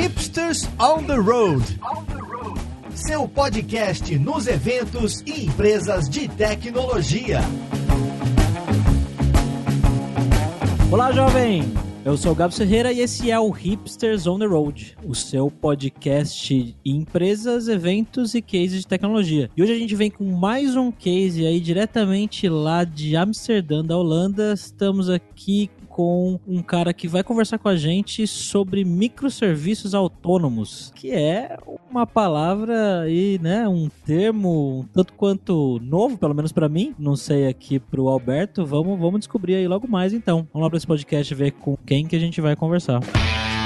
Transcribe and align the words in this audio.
Hipsters 0.00 0.68
on 0.78 1.02
the 1.02 1.16
Road. 1.16 1.60
Seu 2.94 3.26
podcast 3.26 4.16
nos 4.16 4.46
eventos 4.46 5.22
e 5.26 5.46
empresas 5.46 6.08
de 6.08 6.28
tecnologia. 6.28 7.40
Olá, 10.92 11.10
jovem! 11.10 11.64
Eu 12.04 12.16
sou 12.16 12.30
o 12.30 12.34
Gabo 12.36 12.54
Ferreira 12.54 12.92
e 12.92 13.00
esse 13.00 13.28
é 13.28 13.40
o 13.40 13.50
Hipsters 13.50 14.28
on 14.28 14.38
the 14.38 14.46
Road, 14.46 14.96
o 15.04 15.16
seu 15.16 15.50
podcast 15.50 16.76
empresas, 16.84 17.66
eventos 17.66 18.34
e 18.34 18.40
cases 18.40 18.82
de 18.82 18.86
tecnologia. 18.86 19.50
E 19.56 19.62
hoje 19.64 19.72
a 19.72 19.78
gente 19.78 19.96
vem 19.96 20.12
com 20.12 20.24
mais 20.24 20.76
um 20.76 20.92
case 20.92 21.44
aí 21.44 21.58
diretamente 21.58 22.48
lá 22.48 22.84
de 22.84 23.16
Amsterdã, 23.16 23.84
da 23.84 23.98
Holanda. 23.98 24.52
Estamos 24.52 25.10
aqui 25.10 25.68
com 25.98 26.38
um 26.46 26.62
cara 26.62 26.94
que 26.94 27.08
vai 27.08 27.24
conversar 27.24 27.58
com 27.58 27.68
a 27.68 27.74
gente 27.74 28.24
sobre 28.24 28.84
microserviços 28.84 29.96
autônomos, 29.96 30.92
que 30.94 31.10
é 31.10 31.58
uma 31.90 32.06
palavra 32.06 33.10
e, 33.10 33.36
né, 33.42 33.66
um 33.66 33.88
termo 34.06 34.88
tanto 34.94 35.12
quanto 35.14 35.80
novo, 35.82 36.16
pelo 36.16 36.36
menos 36.36 36.52
para 36.52 36.68
mim. 36.68 36.94
Não 36.96 37.16
sei 37.16 37.48
aqui 37.48 37.80
pro 37.80 38.06
Alberto. 38.06 38.64
Vamos, 38.64 38.96
vamos 38.96 39.18
descobrir 39.18 39.56
aí 39.56 39.66
logo 39.66 39.88
mais 39.88 40.12
então. 40.12 40.46
Vamos 40.52 40.66
lá 40.66 40.70
para 40.70 40.76
esse 40.76 40.86
podcast 40.86 41.34
ver 41.34 41.50
com 41.50 41.76
quem 41.84 42.06
que 42.06 42.14
a 42.14 42.20
gente 42.20 42.40
vai 42.40 42.54
conversar. 42.54 43.00
E 43.02 43.57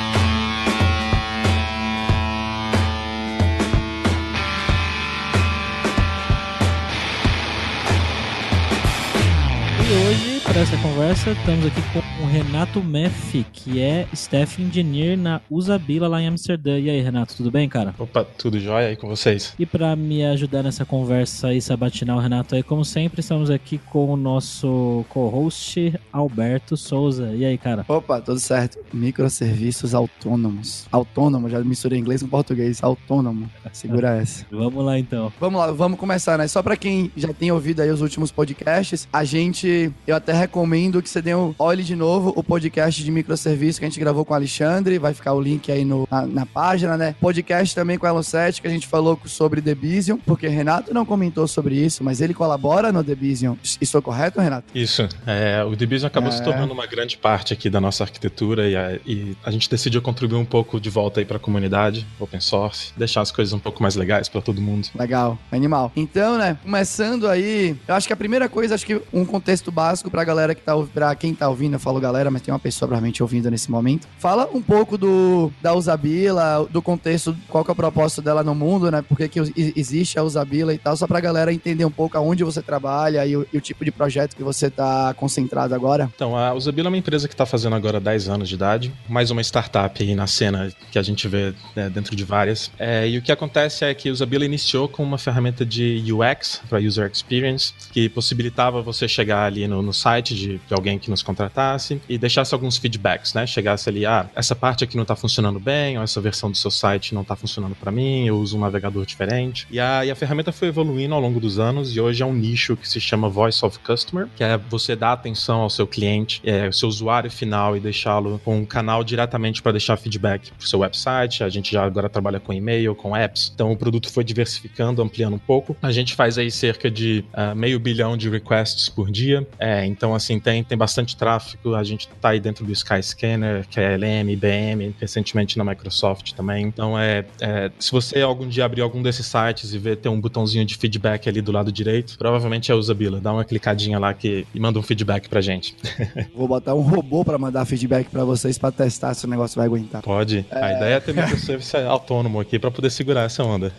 para 10.52 10.60
essa 10.60 10.76
conversa, 10.76 11.30
estamos 11.30 11.64
aqui 11.64 11.80
com 11.94 12.24
o 12.24 12.26
Renato 12.26 12.82
Meff, 12.82 13.42
que 13.54 13.80
é 13.80 14.06
Staff 14.12 14.60
Engineer 14.60 15.16
na 15.16 15.40
Usabila 15.48 16.06
lá 16.06 16.20
em 16.20 16.26
Amsterdã. 16.26 16.78
E 16.78 16.90
aí, 16.90 17.00
Renato, 17.00 17.34
tudo 17.34 17.50
bem, 17.50 17.66
cara? 17.70 17.94
Opa, 17.98 18.22
tudo 18.22 18.60
jóia 18.60 18.88
aí 18.88 18.96
com 18.96 19.08
vocês? 19.08 19.54
E 19.58 19.64
para 19.64 19.96
me 19.96 20.22
ajudar 20.26 20.62
nessa 20.62 20.84
conversa 20.84 21.54
e 21.54 21.62
sabatinar 21.62 22.18
o 22.18 22.20
Renato 22.20 22.54
aí, 22.54 22.62
como 22.62 22.84
sempre, 22.84 23.20
estamos 23.20 23.48
aqui 23.48 23.78
com 23.78 24.12
o 24.12 24.16
nosso 24.16 25.06
co-host 25.08 25.98
Alberto 26.12 26.76
Souza. 26.76 27.32
E 27.34 27.46
aí, 27.46 27.56
cara? 27.56 27.86
Opa, 27.88 28.20
tudo 28.20 28.38
certo. 28.38 28.78
Microserviços 28.92 29.94
autônomos. 29.94 30.86
Autônomo, 30.92 31.48
já 31.48 31.60
misturei 31.60 31.98
inglês 31.98 32.22
com 32.22 32.28
português. 32.28 32.84
Autônomo. 32.84 33.50
Segura 33.72 34.16
essa. 34.20 34.44
Vamos 34.50 34.84
lá 34.84 34.98
então. 34.98 35.32
Vamos 35.40 35.58
lá, 35.58 35.72
vamos 35.72 35.98
começar, 35.98 36.36
né? 36.36 36.46
Só 36.46 36.62
pra 36.62 36.76
quem 36.76 37.10
já 37.16 37.32
tem 37.32 37.50
ouvido 37.50 37.80
aí 37.80 37.90
os 37.90 38.02
últimos 38.02 38.30
podcasts, 38.30 39.08
a 39.10 39.24
gente, 39.24 39.90
eu 40.06 40.14
até 40.14 40.41
recomendo 40.42 41.00
que 41.00 41.08
você 41.08 41.22
dê 41.22 41.34
um, 41.34 41.54
olhe 41.58 41.84
de 41.84 41.94
novo 41.94 42.32
o 42.36 42.42
podcast 42.42 43.02
de 43.02 43.10
microserviços 43.12 43.78
que 43.78 43.84
a 43.84 43.88
gente 43.88 44.00
gravou 44.00 44.24
com 44.24 44.32
o 44.32 44.36
Alexandre, 44.36 44.98
vai 44.98 45.14
ficar 45.14 45.32
o 45.34 45.40
link 45.40 45.70
aí 45.70 45.84
no, 45.84 46.06
na, 46.10 46.26
na 46.26 46.46
página, 46.46 46.96
né? 46.96 47.14
Podcast 47.20 47.74
também 47.74 47.96
com 47.96 48.06
o 48.06 48.08
Elon 48.08 48.22
7, 48.22 48.60
que 48.60 48.66
a 48.66 48.70
gente 48.70 48.88
falou 48.88 49.18
sobre 49.24 49.60
Debizium, 49.60 50.18
porque 50.18 50.48
Renato 50.48 50.92
não 50.92 51.04
comentou 51.04 51.46
sobre 51.46 51.76
isso, 51.76 52.02
mas 52.02 52.20
ele 52.20 52.34
colabora 52.34 52.90
no 52.90 53.04
Debizium. 53.04 53.56
Estou 53.80 54.02
correto, 54.02 54.40
Renato? 54.40 54.66
Isso. 54.74 55.08
É, 55.26 55.62
o 55.64 55.76
Debizium 55.76 56.08
acabou 56.08 56.30
É. 56.30 56.32
se 56.32 56.42
tornando 56.42 56.72
uma 56.72 56.86
grande 56.86 57.16
parte 57.16 57.52
aqui 57.52 57.70
da 57.70 57.80
nossa 57.80 58.02
arquitetura 58.02 58.68
e 58.68 58.76
a, 58.76 58.98
e 59.06 59.36
a 59.44 59.50
gente 59.52 59.70
decidiu 59.70 60.02
contribuir 60.02 60.38
um 60.38 60.44
pouco 60.44 60.80
de 60.80 60.90
volta 60.90 61.20
aí 61.20 61.24
para 61.26 61.36
a 61.36 61.40
comunidade, 61.40 62.04
open 62.18 62.40
source, 62.40 62.92
deixar 62.96 63.20
as 63.20 63.30
coisas 63.30 63.52
um 63.54 63.58
pouco 63.60 63.80
mais 63.80 63.94
legais 63.94 64.28
para 64.28 64.42
todo 64.42 64.60
mundo. 64.60 64.88
Legal, 64.98 65.38
animal. 65.52 65.92
Então, 65.94 66.36
né, 66.36 66.56
começando 66.64 67.28
aí, 67.28 67.76
eu 67.86 67.94
acho 67.94 68.08
que 68.08 68.12
a 68.12 68.16
primeira 68.16 68.48
coisa, 68.48 68.74
acho 68.74 68.84
que 68.84 69.00
um 69.12 69.24
contexto 69.24 69.70
básico 69.70 70.10
pra 70.22 70.24
galera 70.24 70.54
que 70.54 70.62
tá, 70.62 70.76
pra 70.94 71.14
quem 71.16 71.34
tá 71.34 71.48
ouvindo, 71.48 71.74
eu 71.74 71.80
falo 71.80 72.00
galera, 72.00 72.30
mas 72.30 72.42
tem 72.42 72.52
uma 72.52 72.60
pessoa 72.60 72.86
provavelmente 72.86 73.22
ouvindo 73.22 73.50
nesse 73.50 73.70
momento. 73.70 74.06
Fala 74.18 74.48
um 74.52 74.62
pouco 74.62 74.96
do 74.96 75.52
da 75.60 75.74
Usabila, 75.74 76.66
do 76.70 76.80
contexto, 76.80 77.36
qual 77.48 77.64
que 77.64 77.70
é 77.70 77.72
o 77.72 77.76
propósito 77.76 78.22
dela 78.22 78.44
no 78.44 78.54
mundo, 78.54 78.90
né, 78.90 79.02
por 79.02 79.16
que 79.16 79.28
que 79.28 79.40
existe 79.76 80.18
a 80.18 80.22
Usabila 80.22 80.72
e 80.72 80.78
tal, 80.78 80.96
só 80.96 81.06
pra 81.06 81.20
galera 81.20 81.52
entender 81.52 81.84
um 81.84 81.90
pouco 81.90 82.16
aonde 82.16 82.44
você 82.44 82.62
trabalha 82.62 83.26
e 83.26 83.36
o, 83.36 83.46
e 83.52 83.58
o 83.58 83.60
tipo 83.60 83.84
de 83.84 83.90
projeto 83.90 84.36
que 84.36 84.42
você 84.44 84.70
tá 84.70 85.12
concentrado 85.14 85.74
agora. 85.74 86.10
Então, 86.14 86.36
a 86.36 86.54
Usabila 86.54 86.88
é 86.88 86.90
uma 86.90 86.98
empresa 86.98 87.26
que 87.26 87.34
está 87.34 87.44
fazendo 87.44 87.74
agora 87.74 87.98
10 87.98 88.28
anos 88.28 88.48
de 88.48 88.54
idade, 88.54 88.92
mais 89.08 89.30
uma 89.30 89.42
startup 89.42 90.00
aí 90.00 90.14
na 90.14 90.26
cena 90.26 90.70
que 90.90 90.98
a 90.98 91.02
gente 91.02 91.26
vê 91.26 91.52
né, 91.74 91.90
dentro 91.90 92.14
de 92.14 92.24
várias. 92.24 92.70
É, 92.78 93.08
e 93.08 93.18
o 93.18 93.22
que 93.22 93.32
acontece 93.32 93.84
é 93.84 93.92
que 93.92 94.08
a 94.08 94.12
Usabila 94.12 94.44
iniciou 94.44 94.88
com 94.88 95.02
uma 95.02 95.18
ferramenta 95.18 95.66
de 95.66 96.02
UX, 96.12 96.60
para 96.68 96.78
User 96.78 97.10
Experience, 97.12 97.72
que 97.92 98.08
possibilitava 98.08 98.82
você 98.82 99.08
chegar 99.08 99.44
ali 99.44 99.66
no, 99.66 99.82
no 99.82 99.92
site 99.92 100.11
de, 100.20 100.58
de 100.58 100.74
alguém 100.74 100.98
que 100.98 101.08
nos 101.08 101.22
contratasse 101.22 102.00
e 102.08 102.18
deixasse 102.18 102.52
alguns 102.54 102.76
feedbacks, 102.76 103.34
né? 103.34 103.46
Chegasse 103.46 103.88
ali, 103.88 104.04
ah, 104.04 104.28
essa 104.34 104.54
parte 104.54 104.84
aqui 104.84 104.96
não 104.96 105.02
está 105.02 105.16
funcionando 105.16 105.58
bem, 105.58 105.96
ou 105.96 106.04
essa 106.04 106.20
versão 106.20 106.50
do 106.50 106.56
seu 106.56 106.70
site 106.70 107.14
não 107.14 107.22
está 107.22 107.36
funcionando 107.36 107.74
para 107.74 107.90
mim, 107.90 108.26
eu 108.26 108.36
uso 108.38 108.56
um 108.56 108.60
navegador 108.60 109.06
diferente. 109.06 109.66
E 109.70 109.80
a, 109.80 110.04
e 110.04 110.10
a 110.10 110.14
ferramenta 110.14 110.52
foi 110.52 110.68
evoluindo 110.68 111.14
ao 111.14 111.20
longo 111.20 111.40
dos 111.40 111.58
anos 111.58 111.94
e 111.94 112.00
hoje 112.00 112.22
é 112.22 112.26
um 112.26 112.34
nicho 112.34 112.76
que 112.76 112.88
se 112.88 113.00
chama 113.00 113.28
Voice 113.28 113.64
of 113.64 113.78
Customer, 113.78 114.28
que 114.36 114.44
é 114.44 114.58
você 114.58 114.94
dar 114.96 115.12
atenção 115.12 115.60
ao 115.60 115.70
seu 115.70 115.86
cliente, 115.86 116.40
é, 116.44 116.68
o 116.68 116.72
seu 116.72 116.88
usuário 116.88 117.30
final 117.30 117.76
e 117.76 117.80
deixá-lo 117.80 118.40
com 118.44 118.58
um 118.58 118.64
canal 118.64 119.04
diretamente 119.04 119.62
para 119.62 119.72
deixar 119.72 119.96
feedback 119.96 120.50
para 120.50 120.64
o 120.64 120.68
seu 120.68 120.80
website. 120.80 121.44
A 121.44 121.48
gente 121.48 121.72
já 121.72 121.84
agora 121.84 122.08
trabalha 122.08 122.40
com 122.40 122.52
e-mail, 122.52 122.94
com 122.94 123.16
apps, 123.16 123.50
então 123.54 123.70
o 123.70 123.76
produto 123.76 124.10
foi 124.10 124.24
diversificando, 124.24 125.02
ampliando 125.02 125.34
um 125.34 125.38
pouco. 125.38 125.76
A 125.82 125.92
gente 125.92 126.14
faz 126.14 126.38
aí 126.38 126.50
cerca 126.50 126.90
de 126.90 127.24
ah, 127.32 127.54
meio 127.54 127.78
bilhão 127.78 128.16
de 128.16 128.28
requests 128.28 128.88
por 128.88 129.10
dia, 129.10 129.46
é, 129.58 129.84
então 130.02 130.16
assim 130.16 130.40
tem, 130.40 130.64
tem 130.64 130.76
bastante 130.76 131.16
tráfego. 131.16 131.76
A 131.76 131.84
gente 131.84 132.08
tá 132.08 132.30
aí 132.30 132.40
dentro 132.40 132.66
do 132.66 132.72
Skyscanner, 132.72 133.64
que 133.68 133.78
é 133.78 133.96
LM, 133.96 134.32
IBM, 134.32 134.96
recentemente 135.00 135.56
na 135.56 135.62
Microsoft 135.62 136.32
também. 136.32 136.66
Então 136.66 136.98
é, 136.98 137.24
é, 137.40 137.70
se 137.78 137.92
você 137.92 138.20
algum 138.20 138.48
dia 138.48 138.64
abrir 138.64 138.80
algum 138.80 139.00
desses 139.00 139.26
sites 139.26 139.72
e 139.72 139.78
ver 139.78 139.98
ter 139.98 140.08
um 140.08 140.20
botãozinho 140.20 140.64
de 140.64 140.74
feedback 140.74 141.28
ali 141.28 141.40
do 141.40 141.52
lado 141.52 141.70
direito, 141.70 142.18
provavelmente 142.18 142.72
é 142.72 142.74
a 142.74 142.76
Usabila. 142.76 143.20
Dá 143.20 143.32
uma 143.32 143.44
clicadinha 143.44 143.96
lá 143.96 144.12
que, 144.12 144.44
e 144.52 144.58
manda 144.58 144.76
um 144.76 144.82
feedback 144.82 145.28
pra 145.28 145.40
gente. 145.40 145.76
Vou 146.34 146.48
botar 146.48 146.74
um 146.74 146.80
robô 146.80 147.24
pra 147.24 147.38
mandar 147.38 147.64
feedback 147.64 148.08
pra 148.10 148.24
vocês 148.24 148.58
pra 148.58 148.72
testar 148.72 149.14
se 149.14 149.24
o 149.24 149.30
negócio 149.30 149.56
vai 149.56 149.66
aguentar. 149.66 150.02
Pode. 150.02 150.44
A 150.50 150.72
ideia 150.72 150.94
é 150.94 151.00
ter 151.00 151.14
microservice 151.14 151.76
autônomo 151.86 152.40
aqui 152.40 152.58
pra 152.58 152.72
poder 152.72 152.90
segurar 152.90 153.22
essa 153.22 153.44
onda. 153.44 153.72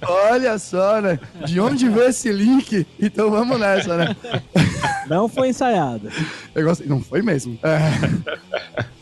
Olha 0.00 0.58
só, 0.58 1.02
né? 1.02 1.20
De 1.44 1.60
onde 1.60 1.86
veio 1.86 2.08
esse 2.08 2.32
link? 2.32 2.86
Então 2.98 3.30
vamos 3.30 3.60
nessa, 3.60 3.94
né? 3.94 4.16
Não 5.06 5.17
foi 5.26 5.48
ensaiado. 5.48 6.10
Eu 6.54 6.64
gostei. 6.64 6.86
Não 6.86 7.00
foi 7.00 7.22
mesmo. 7.22 7.58
É. 7.62 8.84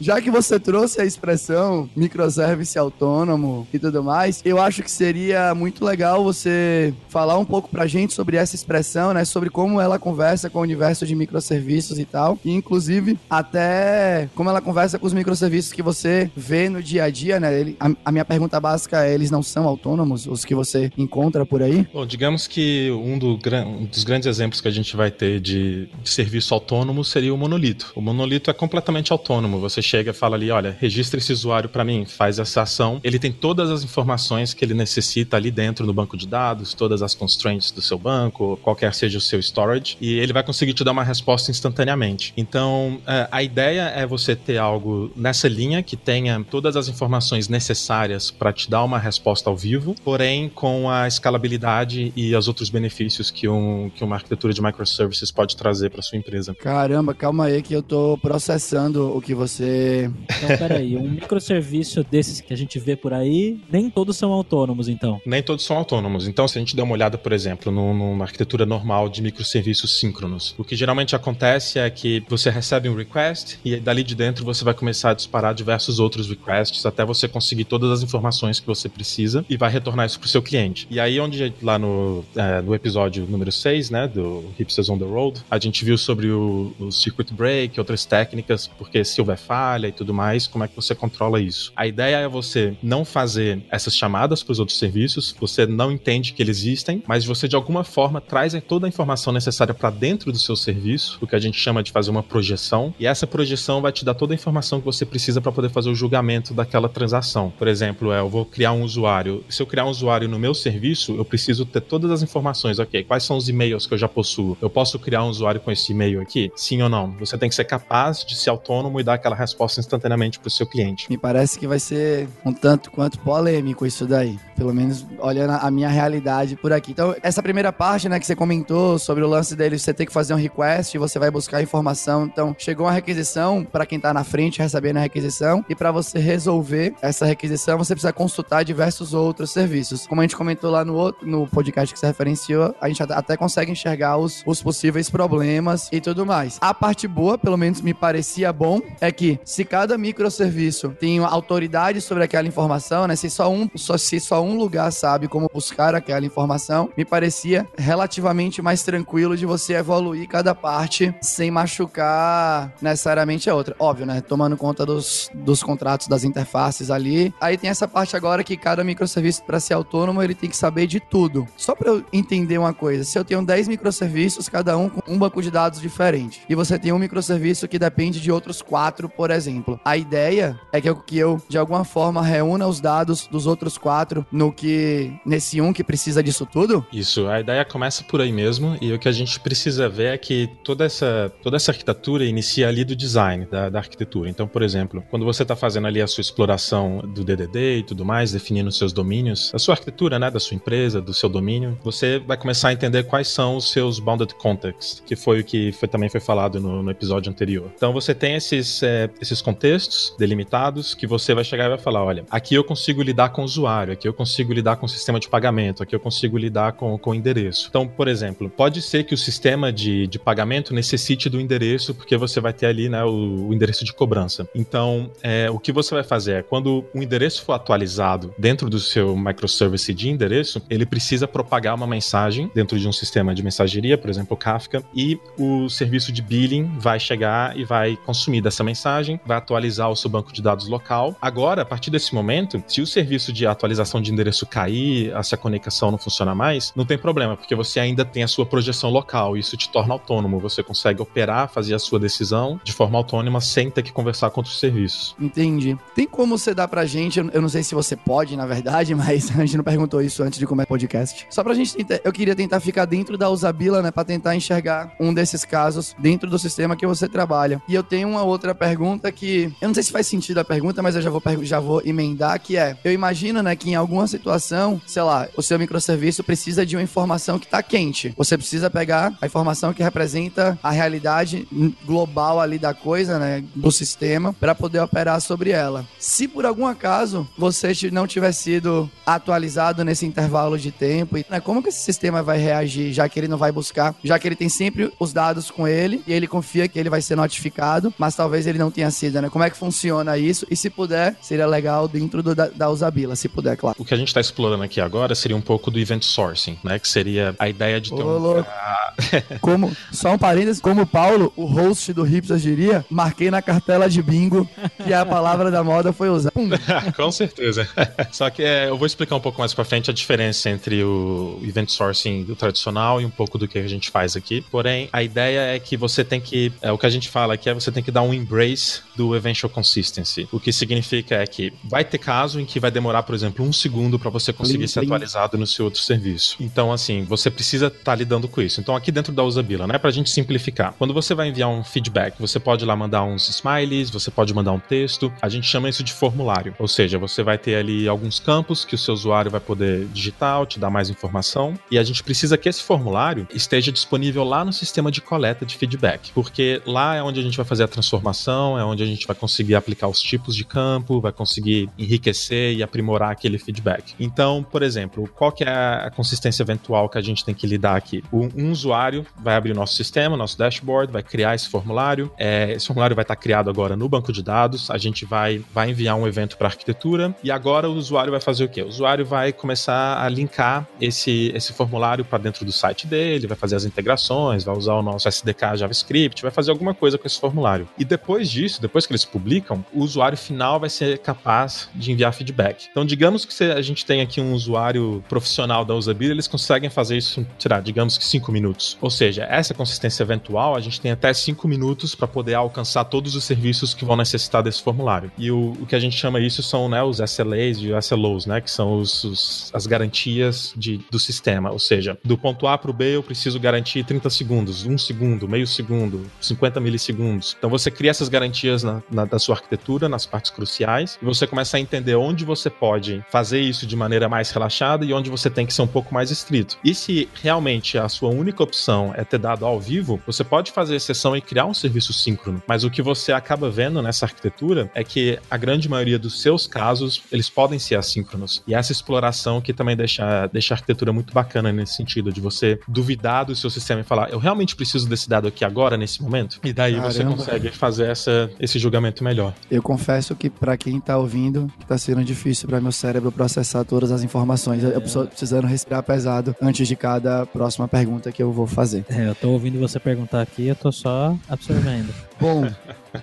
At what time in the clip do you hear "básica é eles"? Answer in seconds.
18.60-19.30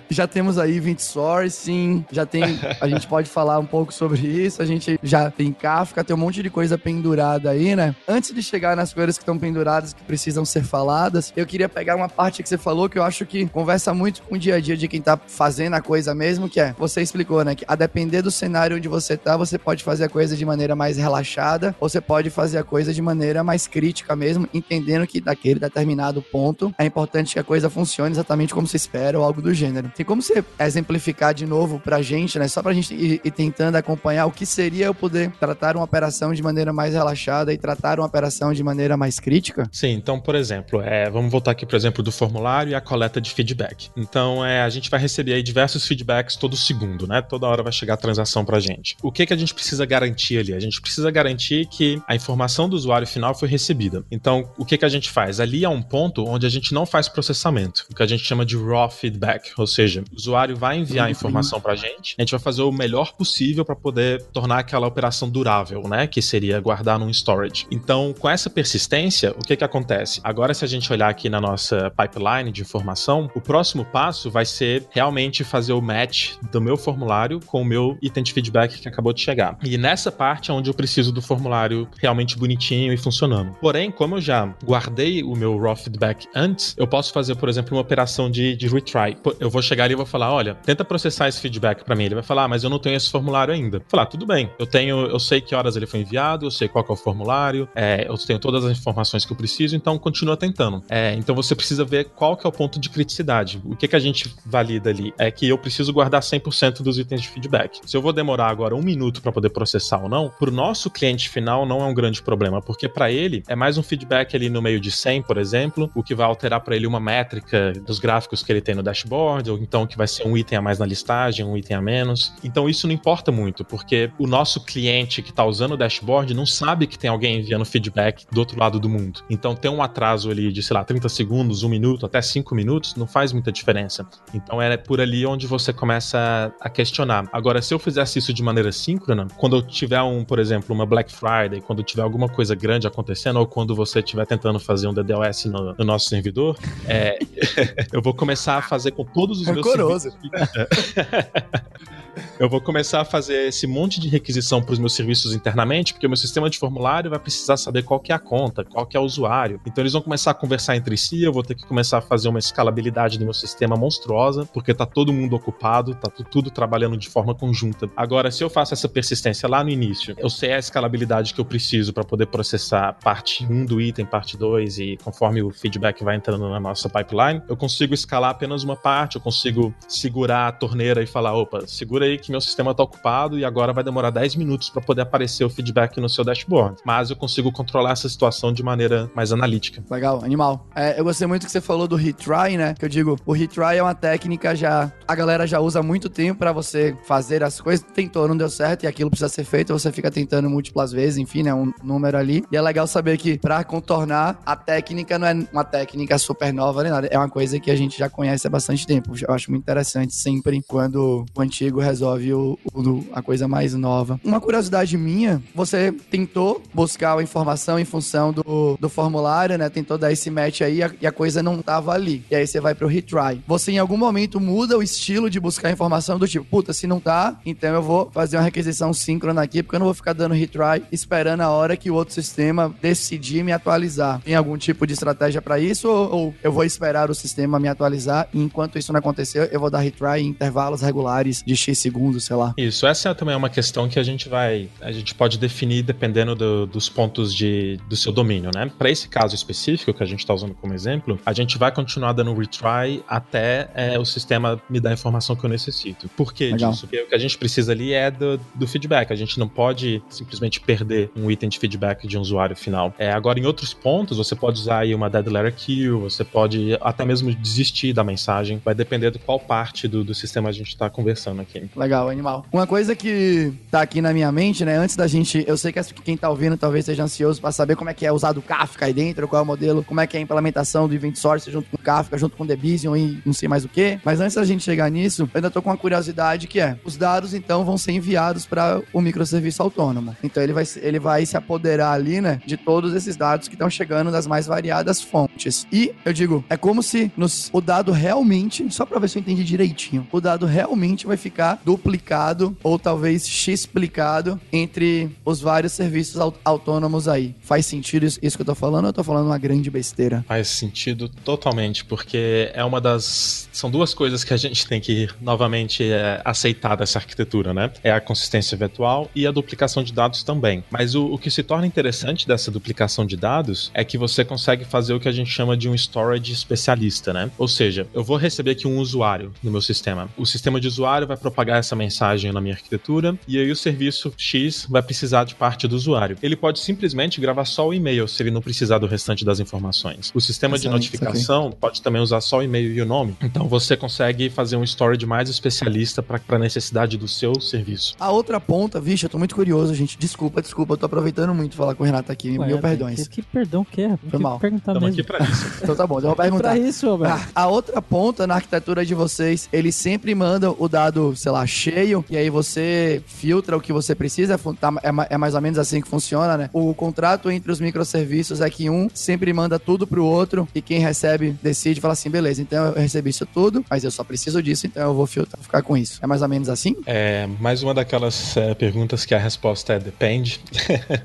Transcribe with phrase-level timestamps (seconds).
[0.10, 2.58] já temos aí 20 sourcing, já tem.
[2.80, 4.62] A gente pode falar um pouco sobre isso.
[4.62, 7.94] A gente já tem Kafka, tem um monte de coisa pendurada aí, né?
[8.08, 11.96] Antes de chegar nas coisas que estão penduradas, que precisam ser faladas, eu queria pegar
[11.96, 14.60] uma parte que você falou que eu acho que conversa muito com o dia a
[14.60, 17.54] dia de quem tá fazendo a coisa mesmo, que é, você explicou, né?
[17.54, 20.74] Que a depender do cenário onde você tá, você pode fazer a coisa de maneira
[20.74, 25.20] mais relaxada, ou você pode fazer a coisa de maneira mais crítica mesmo, entendendo que
[25.20, 29.42] daquele determinado ponto é importante que a coisa funcione exatamente como se espera ou algo
[29.42, 29.83] do gênero.
[29.88, 32.48] Tem como você exemplificar de novo pra gente, né?
[32.48, 36.32] Só pra gente ir, ir, tentando acompanhar o que seria eu poder tratar uma operação
[36.32, 39.68] de maneira mais relaxada e tratar uma operação de maneira mais crítica?
[39.72, 43.20] Sim, então, por exemplo, é, vamos voltar aqui, por exemplo, do formulário e a coleta
[43.20, 43.90] de feedback.
[43.96, 47.22] Então, é, a gente vai receber aí diversos feedbacks todo segundo, né?
[47.22, 48.96] Toda hora vai chegar a transação pra gente.
[49.02, 50.54] O que que a gente precisa garantir ali?
[50.54, 54.04] A gente precisa garantir que a informação do usuário final foi recebida.
[54.10, 55.40] Então, o que que a gente faz?
[55.40, 58.44] Ali é um ponto onde a gente não faz processamento, o que a gente chama
[58.44, 62.30] de raw feedback, seja, o usuário vai enviar a informação para a gente, a gente
[62.30, 66.06] vai fazer o melhor possível para poder tornar aquela operação durável, né?
[66.06, 67.66] Que seria guardar num storage.
[67.70, 70.20] Então, com essa persistência, o que que acontece?
[70.22, 74.44] Agora, se a gente olhar aqui na nossa pipeline de informação, o próximo passo vai
[74.44, 78.88] ser realmente fazer o match do meu formulário com o meu item de feedback que
[78.88, 79.58] acabou de chegar.
[79.62, 83.54] E nessa parte é onde eu preciso do formulário realmente bonitinho e funcionando.
[83.60, 87.76] Porém, como eu já guardei o meu raw feedback antes, eu posso fazer, por exemplo,
[87.76, 89.16] uma operação de, de retry.
[89.38, 92.04] Eu vou chegar ali e vou falar: olha, tenta processar esse feedback para mim.
[92.04, 93.78] Ele vai falar: ah, mas eu não tenho esse formulário ainda.
[93.78, 96.68] Vou falar: tudo bem, eu tenho, eu sei que horas ele foi enviado, eu sei
[96.68, 100.36] qual é o formulário, é, eu tenho todas as informações que eu preciso, então continua
[100.36, 100.82] tentando.
[100.90, 103.62] É, então você precisa ver qual que é o ponto de criticidade.
[103.64, 107.22] O que, que a gente valida ali é que eu preciso guardar 100% dos itens
[107.22, 107.80] de feedback.
[107.86, 110.90] Se eu vou demorar agora um minuto para poder processar ou não, para o nosso
[110.90, 114.50] cliente final não é um grande problema, porque para ele é mais um feedback ali
[114.50, 117.98] no meio de 100, por exemplo, o que vai alterar para ele uma métrica dos
[117.98, 120.78] gráficos que ele tem no dashboard, ou então que vai ser um item a mais
[120.78, 122.32] na listagem, um item a menos.
[122.42, 126.46] Então isso não importa muito, porque o nosso cliente que está usando o dashboard não
[126.46, 129.20] sabe que tem alguém enviando feedback do outro lado do mundo.
[129.28, 132.94] Então ter um atraso ali de, sei lá, 30 segundos, um minuto, até 5 minutos,
[132.94, 134.06] não faz muita diferença.
[134.32, 137.28] Então é por ali onde você começa a questionar.
[137.32, 140.86] Agora, se eu fizesse isso de maneira síncrona, quando eu tiver um, por exemplo, uma
[140.86, 144.94] Black Friday, quando tiver alguma coisa grande acontecendo, ou quando você estiver tentando fazer um
[144.94, 147.18] DDoS no, no nosso servidor, é,
[147.92, 150.12] eu vou começar a fazer com todos os meus Rancoroso.
[152.38, 156.06] eu vou começar a fazer esse monte de requisição para os meus serviços internamente, porque
[156.06, 158.96] o meu sistema de formulário vai precisar saber qual que é a conta, qual que
[158.96, 159.60] é o usuário.
[159.66, 162.28] Então eles vão começar a conversar entre si, eu vou ter que começar a fazer
[162.28, 167.08] uma escalabilidade do meu sistema monstruosa, porque tá todo mundo ocupado, tá tudo trabalhando de
[167.08, 167.88] forma conjunta.
[167.96, 171.44] Agora, se eu faço essa persistência lá no início, eu sei a escalabilidade que eu
[171.44, 176.16] preciso para poder processar parte 1 do item, parte 2 e conforme o feedback vai
[176.16, 181.02] entrando na nossa pipeline, eu consigo escalar apenas uma parte, eu consigo segurar a torneira
[181.02, 184.36] e falar, opa, segura aí que meu sistema está ocupado e agora vai demorar 10
[184.36, 186.76] minutos para poder aparecer o feedback no seu dashboard.
[186.84, 189.82] Mas eu consigo controlar essa situação de maneira mais analítica.
[189.90, 190.66] Legal, animal.
[190.74, 192.74] É, eu gostei muito que você falou do retry, né?
[192.78, 196.08] Que eu digo, o retry é uma técnica já a galera já usa há muito
[196.08, 197.84] tempo para você fazer as coisas.
[197.94, 201.42] Tentou, não deu certo e aquilo precisa ser feito, você fica tentando múltiplas vezes, enfim,
[201.42, 201.54] né?
[201.54, 202.44] Um número ali.
[202.50, 206.82] E é legal saber que para contornar a técnica não é uma técnica super nova
[206.82, 209.12] nem nada, é uma coisa que a gente já conhece há bastante tempo.
[209.26, 213.74] Eu acho muito interessante sempre quando o antigo resolve só viu o, a coisa mais
[213.74, 214.20] nova.
[214.24, 219.68] Uma curiosidade minha, você tentou buscar a informação em função do, do formulário, né?
[219.68, 222.24] Tentou dar esse match aí e a coisa não tava ali.
[222.30, 223.42] E aí você vai pro retry.
[223.46, 227.00] Você em algum momento muda o estilo de buscar informação do tipo, puta, se não
[227.00, 230.34] tá, então eu vou fazer uma requisição síncrona aqui, porque eu não vou ficar dando
[230.34, 234.20] retry esperando a hora que o outro sistema decidir me atualizar.
[234.22, 237.68] Tem algum tipo de estratégia para isso ou, ou, eu vou esperar o sistema me
[237.68, 241.83] atualizar e enquanto isso não acontecer, eu vou dar retry em intervalos regulares de X
[241.84, 242.54] segundos, sei lá.
[242.56, 246.34] Isso, essa é também uma questão que a gente vai, a gente pode definir dependendo
[246.34, 248.70] do, dos pontos de, do seu domínio, né?
[248.78, 252.12] Para esse caso específico que a gente está usando como exemplo, a gente vai continuar
[252.12, 256.08] dando retry até é, o sistema me dar a informação que eu necessito.
[256.16, 256.70] Por que Legal.
[256.70, 256.86] disso?
[256.86, 259.12] Porque o que a gente precisa ali é do, do feedback.
[259.12, 262.94] A gente não pode simplesmente perder um item de feedback de um usuário final.
[262.98, 266.78] É, agora, em outros pontos, você pode usar aí uma dead letter queue, você pode
[266.80, 268.60] até mesmo desistir da mensagem.
[268.64, 271.68] Vai depender de qual parte do, do sistema a gente está conversando aqui.
[271.76, 272.46] Legal, animal.
[272.52, 274.76] Uma coisa que tá aqui na minha mente, né?
[274.76, 275.44] Antes da gente.
[275.46, 278.12] Eu sei que quem tá ouvindo talvez seja ansioso para saber como é que é
[278.12, 280.88] usado o Kafka aí dentro, qual é o modelo, como é que é a implementação
[280.88, 283.64] do Event Source junto com o Kafka, junto com o Debizium e não sei mais
[283.64, 283.98] o que.
[284.04, 286.96] Mas antes da gente chegar nisso, eu ainda tô com uma curiosidade que é: os
[286.96, 290.16] dados então vão ser enviados para o microserviço autônomo.
[290.22, 293.68] Então ele vai, ele vai se apoderar ali, né, de todos esses dados que estão
[293.68, 295.66] chegando das mais variadas fontes.
[295.72, 299.20] E eu digo, é como se nos, o dado realmente, só para ver se eu
[299.20, 306.20] entendi direitinho, o dado realmente vai ficar duplicado ou talvez x-plicado entre os vários serviços
[306.44, 307.34] autônomos aí.
[307.40, 310.24] Faz sentido isso, isso que eu tô falando ou eu tô falando uma grande besteira?
[310.28, 313.48] Faz sentido totalmente, porque é uma das.
[313.52, 317.70] São duas coisas que a gente tem que novamente é, aceitar dessa arquitetura, né?
[317.82, 320.64] É a consistência eventual e a duplicação de dados também.
[320.70, 324.64] Mas o, o que se torna interessante dessa duplicação de dados é que você consegue
[324.64, 327.30] fazer o que a gente chama de um storage especialista, né?
[327.38, 330.08] Ou seja, eu vou receber aqui um usuário no meu sistema.
[330.16, 334.12] O sistema de usuário vai propagar essa mensagem na minha arquitetura e aí o serviço
[334.16, 336.16] X vai precisar de parte do usuário.
[336.22, 340.10] Ele pode simplesmente gravar só o e-mail se ele não precisar do restante das informações.
[340.14, 343.16] O sistema Excelente, de notificação pode também usar só o e-mail e o nome.
[343.22, 347.94] Então você consegue fazer um storage mais especialista para a necessidade do seu serviço.
[347.98, 349.98] A outra ponta, vixe, eu tô muito curioso, gente.
[349.98, 352.38] Desculpa, desculpa, eu tô aproveitando muito falar com o Renato aqui.
[352.38, 353.08] Ué, Mil perdões.
[353.08, 353.96] Que, que perdão que é?
[354.10, 354.38] Foi mal.
[354.38, 355.00] Perguntar Estamos mesmo.
[355.00, 355.52] aqui pra isso.
[355.62, 356.50] então tá bom, eu vou perguntar.
[356.50, 357.28] pra isso, Roberto.
[357.34, 361.33] Ah, a outra ponta na arquitetura de vocês, eles sempre mandam o dado, sei lá,
[361.46, 364.38] cheio, e aí você filtra o que você precisa.
[364.60, 366.50] Tá, é, é mais ou menos assim que funciona, né?
[366.52, 370.78] O contrato entre os microserviços é que um sempre manda tudo pro outro e quem
[370.78, 374.66] recebe decide fala assim: beleza, então eu recebi isso tudo, mas eu só preciso disso,
[374.66, 375.98] então eu vou filtrar, ficar com isso.
[376.02, 376.76] É mais ou menos assim?
[376.86, 380.40] É mais uma daquelas é, perguntas que a resposta é depende.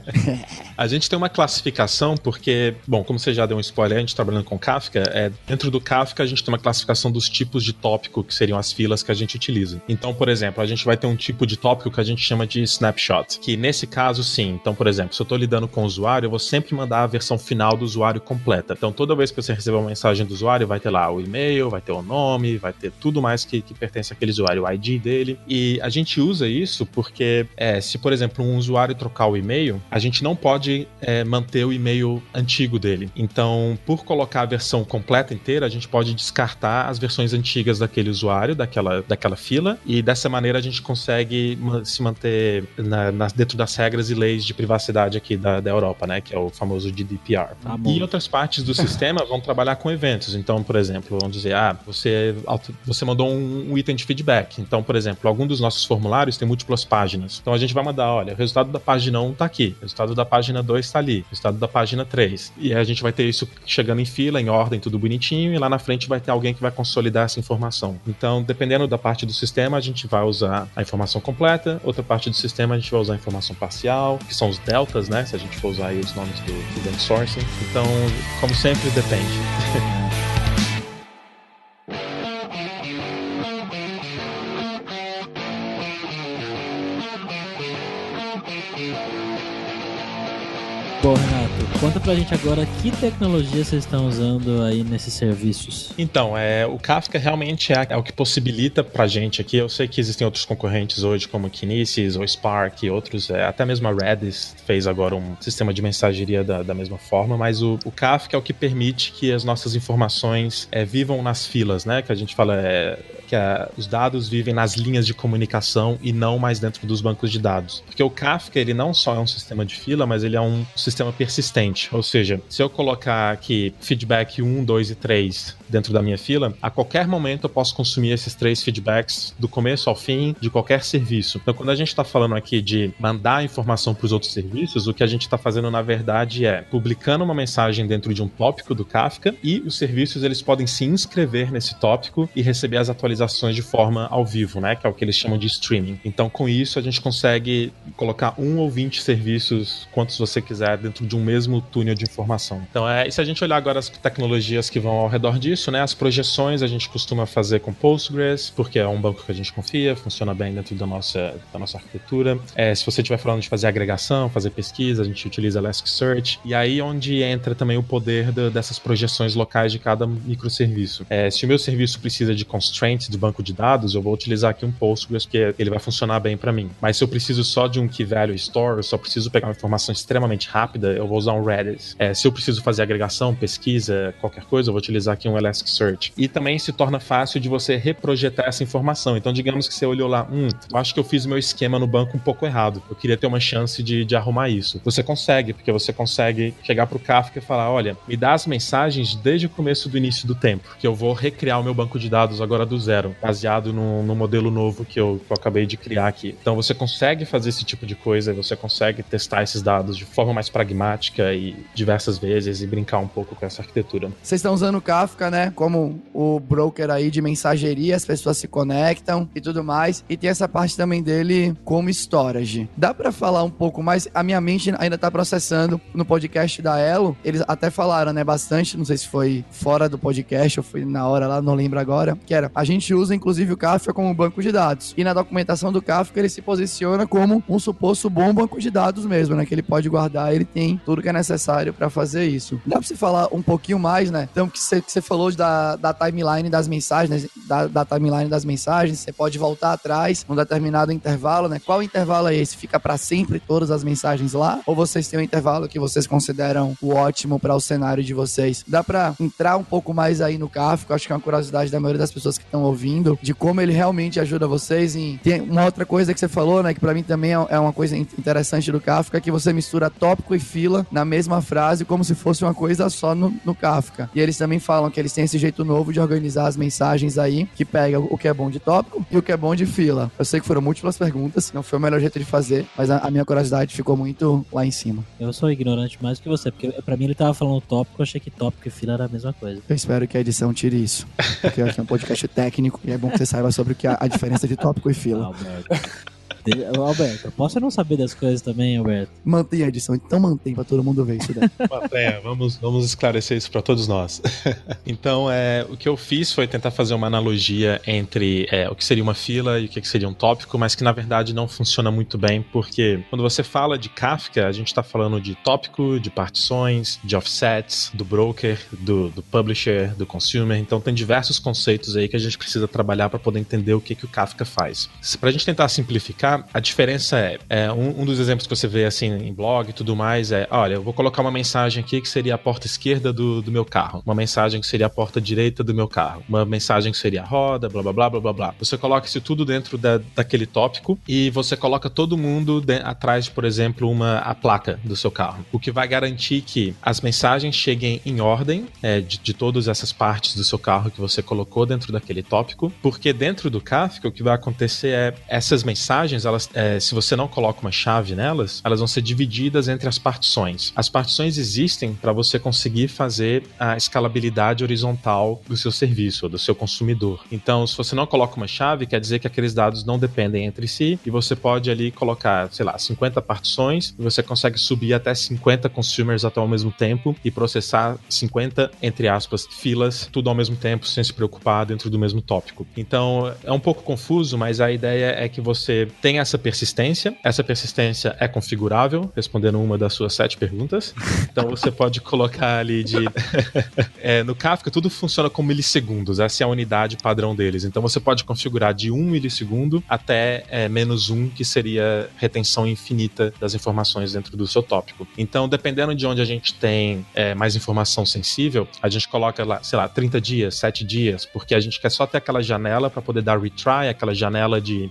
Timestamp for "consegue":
40.82-41.56, 147.02-147.72, 195.04-195.54, 195.94-196.54, 206.74-207.26, 208.56-209.04, 374.24-374.58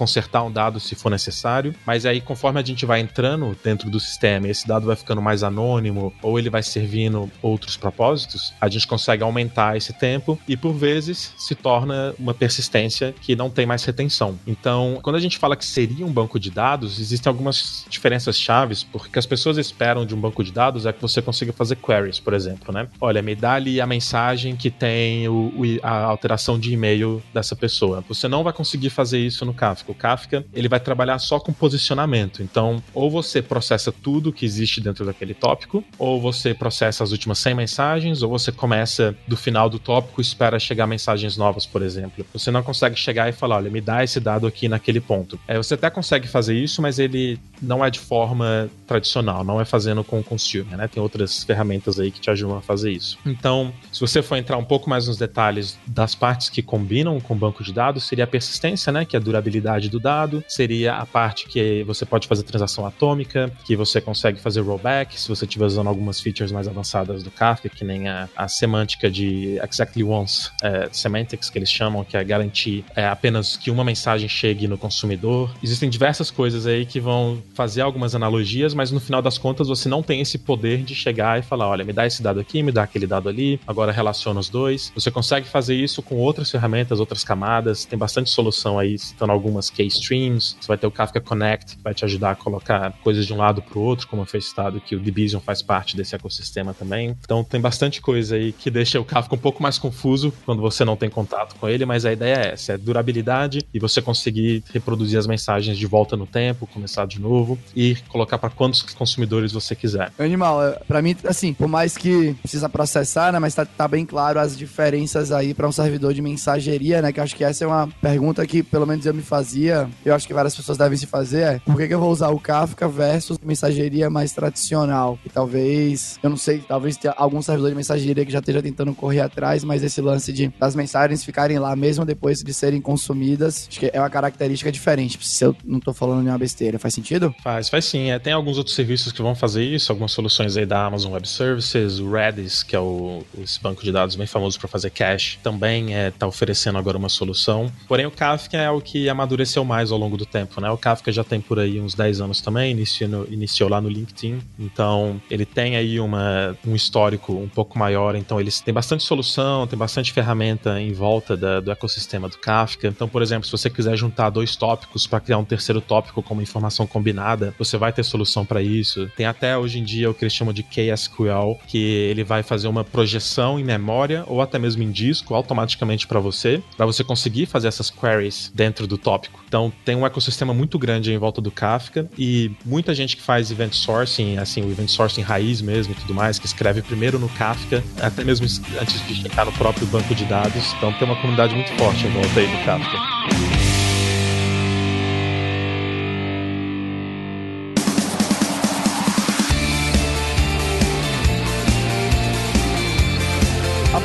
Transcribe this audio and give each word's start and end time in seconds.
consertar 0.00 0.42
um 0.42 0.50
dado 0.50 0.80
se 0.80 0.94
for 0.94 1.10
necessário. 1.10 1.74
Mas 1.84 2.06
aí, 2.06 2.22
conforme 2.22 2.58
a 2.58 2.64
gente 2.64 2.86
vai 2.86 3.00
entrando 3.00 3.54
dentro 3.62 3.90
do 3.90 4.00
sistema 4.00 4.48
e 4.48 4.50
esse 4.50 4.66
dado 4.66 4.86
vai 4.86 4.96
ficando 4.96 5.20
mais 5.20 5.42
anônimo 5.42 6.10
ou 6.22 6.38
ele 6.38 6.48
vai 6.48 6.62
servindo 6.62 7.30
outros 7.42 7.76
propósitos, 7.76 8.54
a 8.58 8.66
gente 8.66 8.86
consegue 8.86 9.22
aumentar 9.22 9.76
esse 9.76 9.92
tempo 9.92 10.38
e, 10.48 10.56
por 10.56 10.72
vezes, 10.72 11.34
se 11.36 11.54
torna 11.54 12.14
uma 12.18 12.32
persistência 12.32 13.14
que 13.20 13.36
não 13.36 13.50
tem 13.50 13.66
mais 13.66 13.84
retenção. 13.84 14.38
Então, 14.46 14.98
quando 15.02 15.16
a 15.16 15.20
gente 15.20 15.36
fala 15.36 15.54
que 15.54 15.66
seria 15.66 16.06
um 16.06 16.12
banco 16.12 16.40
de 16.40 16.50
dados, 16.50 16.98
existem 16.98 17.28
algumas 17.28 17.84
diferenças 17.90 18.38
chaves, 18.38 18.82
porque 18.82 19.18
as 19.18 19.26
pessoas 19.26 19.58
esperam 19.58 20.06
de 20.06 20.14
um 20.14 20.20
banco 20.20 20.42
de 20.42 20.50
dados 20.50 20.86
é 20.86 20.94
que 20.94 21.02
você 21.02 21.20
consiga 21.20 21.52
fazer 21.52 21.76
queries, 21.76 22.18
por 22.18 22.32
exemplo, 22.32 22.72
né? 22.72 22.88
Olha, 22.98 23.20
me 23.20 23.34
dá 23.34 23.52
ali 23.52 23.82
a 23.82 23.86
mensagem 23.86 24.56
que 24.56 24.70
tem 24.70 25.28
o, 25.28 25.52
o, 25.54 25.62
a 25.82 26.04
alteração 26.04 26.58
de 26.58 26.72
e-mail 26.72 27.22
dessa 27.34 27.54
pessoa. 27.54 28.02
Você 28.08 28.26
não 28.28 28.42
vai 28.42 28.52
conseguir 28.54 28.88
fazer 28.88 29.18
isso 29.18 29.44
no 29.44 29.52
Kafka. 29.52 29.89
O 29.90 29.94
Kafka, 29.94 30.44
ele 30.52 30.68
vai 30.68 30.80
trabalhar 30.80 31.18
só 31.18 31.38
com 31.38 31.52
posicionamento. 31.52 32.42
Então, 32.42 32.82
ou 32.94 33.10
você 33.10 33.42
processa 33.42 33.92
tudo 33.92 34.32
que 34.32 34.44
existe 34.44 34.80
dentro 34.80 35.04
daquele 35.04 35.34
tópico, 35.34 35.84
ou 35.98 36.20
você 36.20 36.54
processa 36.54 37.04
as 37.04 37.12
últimas 37.12 37.38
100 37.38 37.54
mensagens, 37.54 38.22
ou 38.22 38.30
você 38.30 38.52
começa 38.52 39.14
do 39.26 39.36
final 39.36 39.68
do 39.68 39.78
tópico 39.78 40.20
e 40.20 40.22
espera 40.22 40.58
chegar 40.58 40.86
mensagens 40.86 41.36
novas, 41.36 41.66
por 41.66 41.82
exemplo. 41.82 42.24
Você 42.32 42.50
não 42.50 42.62
consegue 42.62 42.96
chegar 42.96 43.28
e 43.28 43.32
falar, 43.32 43.56
olha, 43.56 43.70
me 43.70 43.80
dá 43.80 44.04
esse 44.04 44.20
dado 44.20 44.46
aqui 44.46 44.68
naquele 44.68 45.00
ponto. 45.00 45.38
É, 45.46 45.56
você 45.56 45.74
até 45.74 45.90
consegue 45.90 46.28
fazer 46.28 46.54
isso, 46.54 46.80
mas 46.80 46.98
ele 46.98 47.38
não 47.60 47.84
é 47.84 47.90
de 47.90 47.98
forma 47.98 48.70
tradicional, 48.86 49.44
não 49.44 49.60
é 49.60 49.64
fazendo 49.64 50.02
com 50.02 50.20
o 50.20 50.24
consumer, 50.24 50.76
né? 50.76 50.88
Tem 50.88 51.02
outras 51.02 51.44
ferramentas 51.44 51.98
aí 51.98 52.10
que 52.10 52.20
te 52.20 52.30
ajudam 52.30 52.56
a 52.56 52.62
fazer 52.62 52.90
isso. 52.90 53.18
Então, 53.24 53.72
se 53.92 54.00
você 54.00 54.22
for 54.22 54.36
entrar 54.36 54.56
um 54.56 54.64
pouco 54.64 54.88
mais 54.88 55.06
nos 55.06 55.16
detalhes 55.16 55.78
das 55.86 56.14
partes 56.14 56.48
que 56.48 56.62
combinam 56.62 57.20
com 57.20 57.34
o 57.34 57.36
banco 57.36 57.62
de 57.62 57.72
dados, 57.72 58.04
seria 58.04 58.24
a 58.24 58.26
persistência, 58.26 58.92
né? 58.92 59.04
Que 59.04 59.16
é 59.16 59.18
a 59.18 59.22
durabilidade 59.22 59.79
do 59.88 60.00
dado, 60.00 60.44
seria 60.48 60.94
a 60.94 61.06
parte 61.06 61.46
que 61.46 61.82
você 61.84 62.04
pode 62.04 62.26
fazer 62.26 62.42
transação 62.42 62.86
atômica, 62.86 63.52
que 63.64 63.76
você 63.76 64.00
consegue 64.00 64.40
fazer 64.40 64.60
rollback 64.60 65.18
se 65.18 65.28
você 65.28 65.44
estiver 65.44 65.64
usando 65.64 65.88
algumas 65.88 66.20
features 66.20 66.52
mais 66.52 66.68
avançadas 66.68 67.22
do 67.22 67.30
Kafka, 67.30 67.68
que 67.68 67.84
nem 67.84 68.08
a, 68.08 68.28
a 68.36 68.48
semântica 68.48 69.10
de 69.10 69.58
exactly 69.62 70.02
once 70.02 70.50
é, 70.62 70.88
semantics, 70.92 71.50
que 71.50 71.58
eles 71.58 71.70
chamam, 71.70 72.04
que 72.04 72.16
é 72.16 72.24
garantir 72.24 72.84
é, 72.94 73.06
apenas 73.06 73.56
que 73.56 73.70
uma 73.70 73.84
mensagem 73.84 74.28
chegue 74.28 74.66
no 74.66 74.78
consumidor. 74.78 75.50
Existem 75.62 75.88
diversas 75.88 76.30
coisas 76.30 76.66
aí 76.66 76.86
que 76.86 77.00
vão 77.00 77.42
fazer 77.54 77.82
algumas 77.82 78.14
analogias, 78.14 78.74
mas 78.74 78.90
no 78.90 79.00
final 79.00 79.20
das 79.20 79.38
contas 79.38 79.68
você 79.68 79.88
não 79.88 80.02
tem 80.02 80.20
esse 80.20 80.38
poder 80.38 80.82
de 80.82 80.94
chegar 80.94 81.38
e 81.38 81.42
falar: 81.42 81.68
olha, 81.68 81.84
me 81.84 81.92
dá 81.92 82.06
esse 82.06 82.22
dado 82.22 82.40
aqui, 82.40 82.62
me 82.62 82.72
dá 82.72 82.82
aquele 82.82 83.06
dado 83.06 83.28
ali, 83.28 83.60
agora 83.66 83.92
relaciona 83.92 84.40
os 84.40 84.48
dois. 84.48 84.92
Você 84.94 85.10
consegue 85.10 85.46
fazer 85.46 85.74
isso 85.74 86.02
com 86.02 86.16
outras 86.16 86.50
ferramentas, 86.50 87.00
outras 87.00 87.24
camadas, 87.24 87.84
tem 87.84 87.98
bastante 87.98 88.30
solução 88.30 88.78
aí, 88.78 88.98
citando 88.98 89.32
algumas 89.32 89.59
K-Streams, 89.68 90.56
você 90.60 90.68
vai 90.68 90.78
ter 90.78 90.86
o 90.86 90.90
Kafka 90.90 91.20
Connect, 91.20 91.76
que 91.76 91.82
vai 91.82 91.92
te 91.92 92.04
ajudar 92.04 92.30
a 92.30 92.34
colocar 92.36 92.92
coisas 93.02 93.26
de 93.26 93.32
um 93.34 93.36
lado 93.36 93.60
para 93.60 93.78
o 93.78 93.82
outro, 93.82 94.06
como 94.06 94.24
foi 94.24 94.40
citado 94.40 94.80
que 94.80 94.94
o 94.94 95.00
Division 95.00 95.40
faz 95.40 95.60
parte 95.60 95.96
desse 95.96 96.14
ecossistema 96.14 96.72
também. 96.72 97.16
Então 97.20 97.42
tem 97.42 97.60
bastante 97.60 98.00
coisa 98.00 98.36
aí 98.36 98.52
que 98.52 98.70
deixa 98.70 99.00
o 99.00 99.04
Kafka 99.04 99.34
um 99.34 99.38
pouco 99.38 99.62
mais 99.62 99.78
confuso 99.78 100.32
quando 100.46 100.62
você 100.62 100.84
não 100.84 100.96
tem 100.96 101.10
contato 101.10 101.56
com 101.56 101.68
ele, 101.68 101.84
mas 101.84 102.04
a 102.04 102.12
ideia 102.12 102.36
é 102.36 102.52
essa, 102.52 102.72
é 102.72 102.78
durabilidade 102.78 103.66
e 103.74 103.78
você 103.78 104.00
conseguir 104.00 104.62
reproduzir 104.72 105.18
as 105.18 105.26
mensagens 105.26 105.76
de 105.76 105.86
volta 105.86 106.16
no 106.16 106.26
tempo, 106.26 106.66
começar 106.66 107.06
de 107.06 107.20
novo 107.20 107.58
e 107.74 107.96
colocar 108.08 108.38
para 108.38 108.50
quantos 108.50 108.82
consumidores 108.82 109.52
você 109.52 109.74
quiser. 109.74 110.12
Animal, 110.18 110.62
é, 110.64 110.72
para 110.86 111.02
mim, 111.02 111.16
assim, 111.24 111.52
por 111.52 111.68
mais 111.68 111.96
que 111.96 112.34
precisa 112.34 112.68
processar, 112.68 113.32
né, 113.32 113.38
mas 113.38 113.54
tá, 113.54 113.64
tá 113.64 113.88
bem 113.88 114.06
claro 114.06 114.38
as 114.38 114.56
diferenças 114.56 115.32
aí 115.32 115.54
para 115.54 115.66
um 115.66 115.72
servidor 115.72 116.14
de 116.14 116.22
mensageria, 116.22 117.02
né, 117.02 117.12
que 117.12 117.20
acho 117.20 117.34
que 117.34 117.44
essa 117.44 117.64
é 117.64 117.66
uma 117.66 117.88
pergunta 118.00 118.46
que 118.46 118.62
pelo 118.62 118.86
menos 118.86 119.04
eu 119.06 119.14
me 119.14 119.22
fazia 119.22 119.49
mensageria, 119.50 119.88
eu 120.04 120.14
acho 120.14 120.26
que 120.26 120.34
várias 120.34 120.54
pessoas 120.54 120.78
devem 120.78 120.96
se 120.96 121.06
fazer 121.06 121.40
é 121.40 121.58
por 121.60 121.76
que, 121.76 121.88
que 121.88 121.94
eu 121.94 122.00
vou 122.00 122.10
usar 122.10 122.28
o 122.28 122.38
Kafka 122.38 122.88
versus 122.88 123.38
mensageria 123.42 124.08
mais 124.08 124.32
tradicional? 124.32 125.18
E 125.24 125.28
talvez, 125.28 126.18
eu 126.22 126.30
não 126.30 126.36
sei, 126.36 126.58
talvez 126.58 126.96
tenha 126.96 127.14
algum 127.16 127.42
servidor 127.42 127.70
de 127.70 127.76
mensageria 127.76 128.24
que 128.24 128.32
já 128.32 128.38
esteja 128.38 128.62
tentando 128.62 128.94
correr 128.94 129.20
atrás, 129.20 129.64
mas 129.64 129.82
esse 129.82 130.00
lance 130.00 130.32
de 130.32 130.48
das 130.58 130.74
mensagens 130.74 131.24
ficarem 131.24 131.58
lá 131.58 131.74
mesmo 131.74 132.04
depois 132.04 132.40
de 132.40 132.52
serem 132.52 132.80
consumidas, 132.80 133.66
acho 133.68 133.80
que 133.80 133.90
é 133.92 134.00
uma 134.00 134.10
característica 134.10 134.70
diferente. 134.70 135.18
Se 135.26 135.44
eu 135.44 135.56
não 135.64 135.80
tô 135.80 135.92
falando 135.92 136.20
nenhuma 136.20 136.38
besteira, 136.38 136.78
faz 136.78 136.94
sentido? 136.94 137.34
Faz, 137.42 137.68
faz 137.68 137.84
sim. 137.84 138.10
É, 138.10 138.18
tem 138.18 138.32
alguns 138.32 138.58
outros 138.58 138.74
serviços 138.74 139.12
que 139.12 139.22
vão 139.22 139.34
fazer 139.34 139.64
isso, 139.64 139.90
algumas 139.90 140.12
soluções 140.12 140.56
aí 140.56 140.66
da 140.66 140.86
Amazon 140.86 141.12
Web 141.12 141.28
Services, 141.28 141.98
o 141.98 142.10
Redis, 142.10 142.62
que 142.62 142.76
é 142.76 142.80
o, 142.80 143.22
esse 143.38 143.60
banco 143.60 143.82
de 143.82 143.92
dados 143.92 144.16
bem 144.16 144.26
famoso 144.26 144.58
para 144.58 144.68
fazer 144.68 144.90
cache, 144.90 145.38
também 145.42 145.94
é, 145.94 146.10
tá 146.10 146.26
oferecendo 146.26 146.78
agora 146.78 146.96
uma 146.96 147.08
solução. 147.08 147.70
Porém, 147.86 148.06
o 148.06 148.10
Kafka 148.10 148.56
é 148.56 148.70
o 148.70 148.80
que 148.80 149.08
amadureceu 149.08 149.39
cresceu 149.40 149.64
mais 149.64 149.90
ao 149.90 149.96
longo 149.96 150.18
do 150.18 150.26
tempo, 150.26 150.60
né? 150.60 150.70
O 150.70 150.76
Kafka 150.76 151.10
já 151.10 151.24
tem 151.24 151.40
por 151.40 151.58
aí 151.58 151.80
uns 151.80 151.94
10 151.94 152.20
anos 152.20 152.42
também, 152.42 152.72
iniciou, 152.72 153.26
iniciou 153.30 153.70
lá 153.70 153.80
no 153.80 153.88
LinkedIn, 153.88 154.38
então 154.58 155.18
ele 155.30 155.46
tem 155.46 155.76
aí 155.76 155.98
uma, 155.98 156.54
um 156.66 156.76
histórico 156.76 157.32
um 157.32 157.48
pouco 157.48 157.78
maior, 157.78 158.14
então 158.14 158.38
eles 158.38 158.60
têm 158.60 158.74
bastante 158.74 159.02
solução, 159.02 159.66
tem 159.66 159.78
bastante 159.78 160.12
ferramenta 160.12 160.78
em 160.78 160.92
volta 160.92 161.38
da, 161.38 161.58
do 161.58 161.70
ecossistema 161.70 162.28
do 162.28 162.36
Kafka. 162.36 162.86
Então, 162.86 163.08
por 163.08 163.22
exemplo, 163.22 163.46
se 163.46 163.52
você 163.52 163.70
quiser 163.70 163.96
juntar 163.96 164.28
dois 164.28 164.54
tópicos 164.56 165.06
para 165.06 165.20
criar 165.20 165.38
um 165.38 165.44
terceiro 165.44 165.80
tópico 165.80 166.22
com 166.22 166.34
uma 166.34 166.42
informação 166.42 166.86
combinada, 166.86 167.54
você 167.58 167.78
vai 167.78 167.94
ter 167.94 168.02
solução 168.02 168.44
para 168.44 168.60
isso. 168.60 169.10
Tem 169.16 169.24
até 169.24 169.56
hoje 169.56 169.78
em 169.78 169.84
dia 169.84 170.10
o 170.10 170.12
que 170.12 170.22
eles 170.22 170.34
chamam 170.34 170.52
de 170.52 170.62
KSQL, 170.62 171.58
que 171.66 171.78
ele 171.78 172.24
vai 172.24 172.42
fazer 172.42 172.68
uma 172.68 172.84
projeção 172.84 173.58
em 173.58 173.64
memória 173.64 174.22
ou 174.26 174.42
até 174.42 174.58
mesmo 174.58 174.82
em 174.82 174.90
disco 174.90 175.34
automaticamente 175.34 176.06
para 176.06 176.20
você, 176.20 176.62
para 176.76 176.84
você 176.84 177.02
conseguir 177.02 177.46
fazer 177.46 177.68
essas 177.68 177.88
queries 177.88 178.52
dentro 178.54 178.86
do 178.86 178.98
tópico. 178.98 179.29
Então 179.46 179.72
tem 179.84 179.96
um 179.96 180.06
ecossistema 180.06 180.54
muito 180.54 180.78
grande 180.78 181.12
em 181.12 181.18
volta 181.18 181.40
do 181.40 181.50
Kafka 181.50 182.08
e 182.16 182.52
muita 182.64 182.94
gente 182.94 183.16
que 183.16 183.22
faz 183.22 183.50
event 183.50 183.72
sourcing, 183.72 184.38
assim, 184.38 184.62
o 184.62 184.70
event 184.70 184.88
sourcing 184.88 185.22
raiz 185.22 185.60
mesmo 185.60 185.92
e 185.92 185.96
tudo 185.96 186.14
mais, 186.14 186.38
que 186.38 186.46
escreve 186.46 186.82
primeiro 186.82 187.18
no 187.18 187.28
Kafka, 187.30 187.82
até 188.00 188.22
mesmo 188.22 188.46
antes 188.80 189.06
de 189.08 189.14
chegar 189.16 189.44
no 189.44 189.52
próprio 189.52 189.86
banco 189.88 190.14
de 190.14 190.24
dados. 190.24 190.72
Então 190.76 190.92
tem 190.92 191.06
uma 191.06 191.16
comunidade 191.16 191.54
muito 191.54 191.70
forte 191.72 192.06
em 192.06 192.10
volta 192.10 192.38
aí 192.38 192.46
do 192.46 192.64
Kafka. 192.64 193.59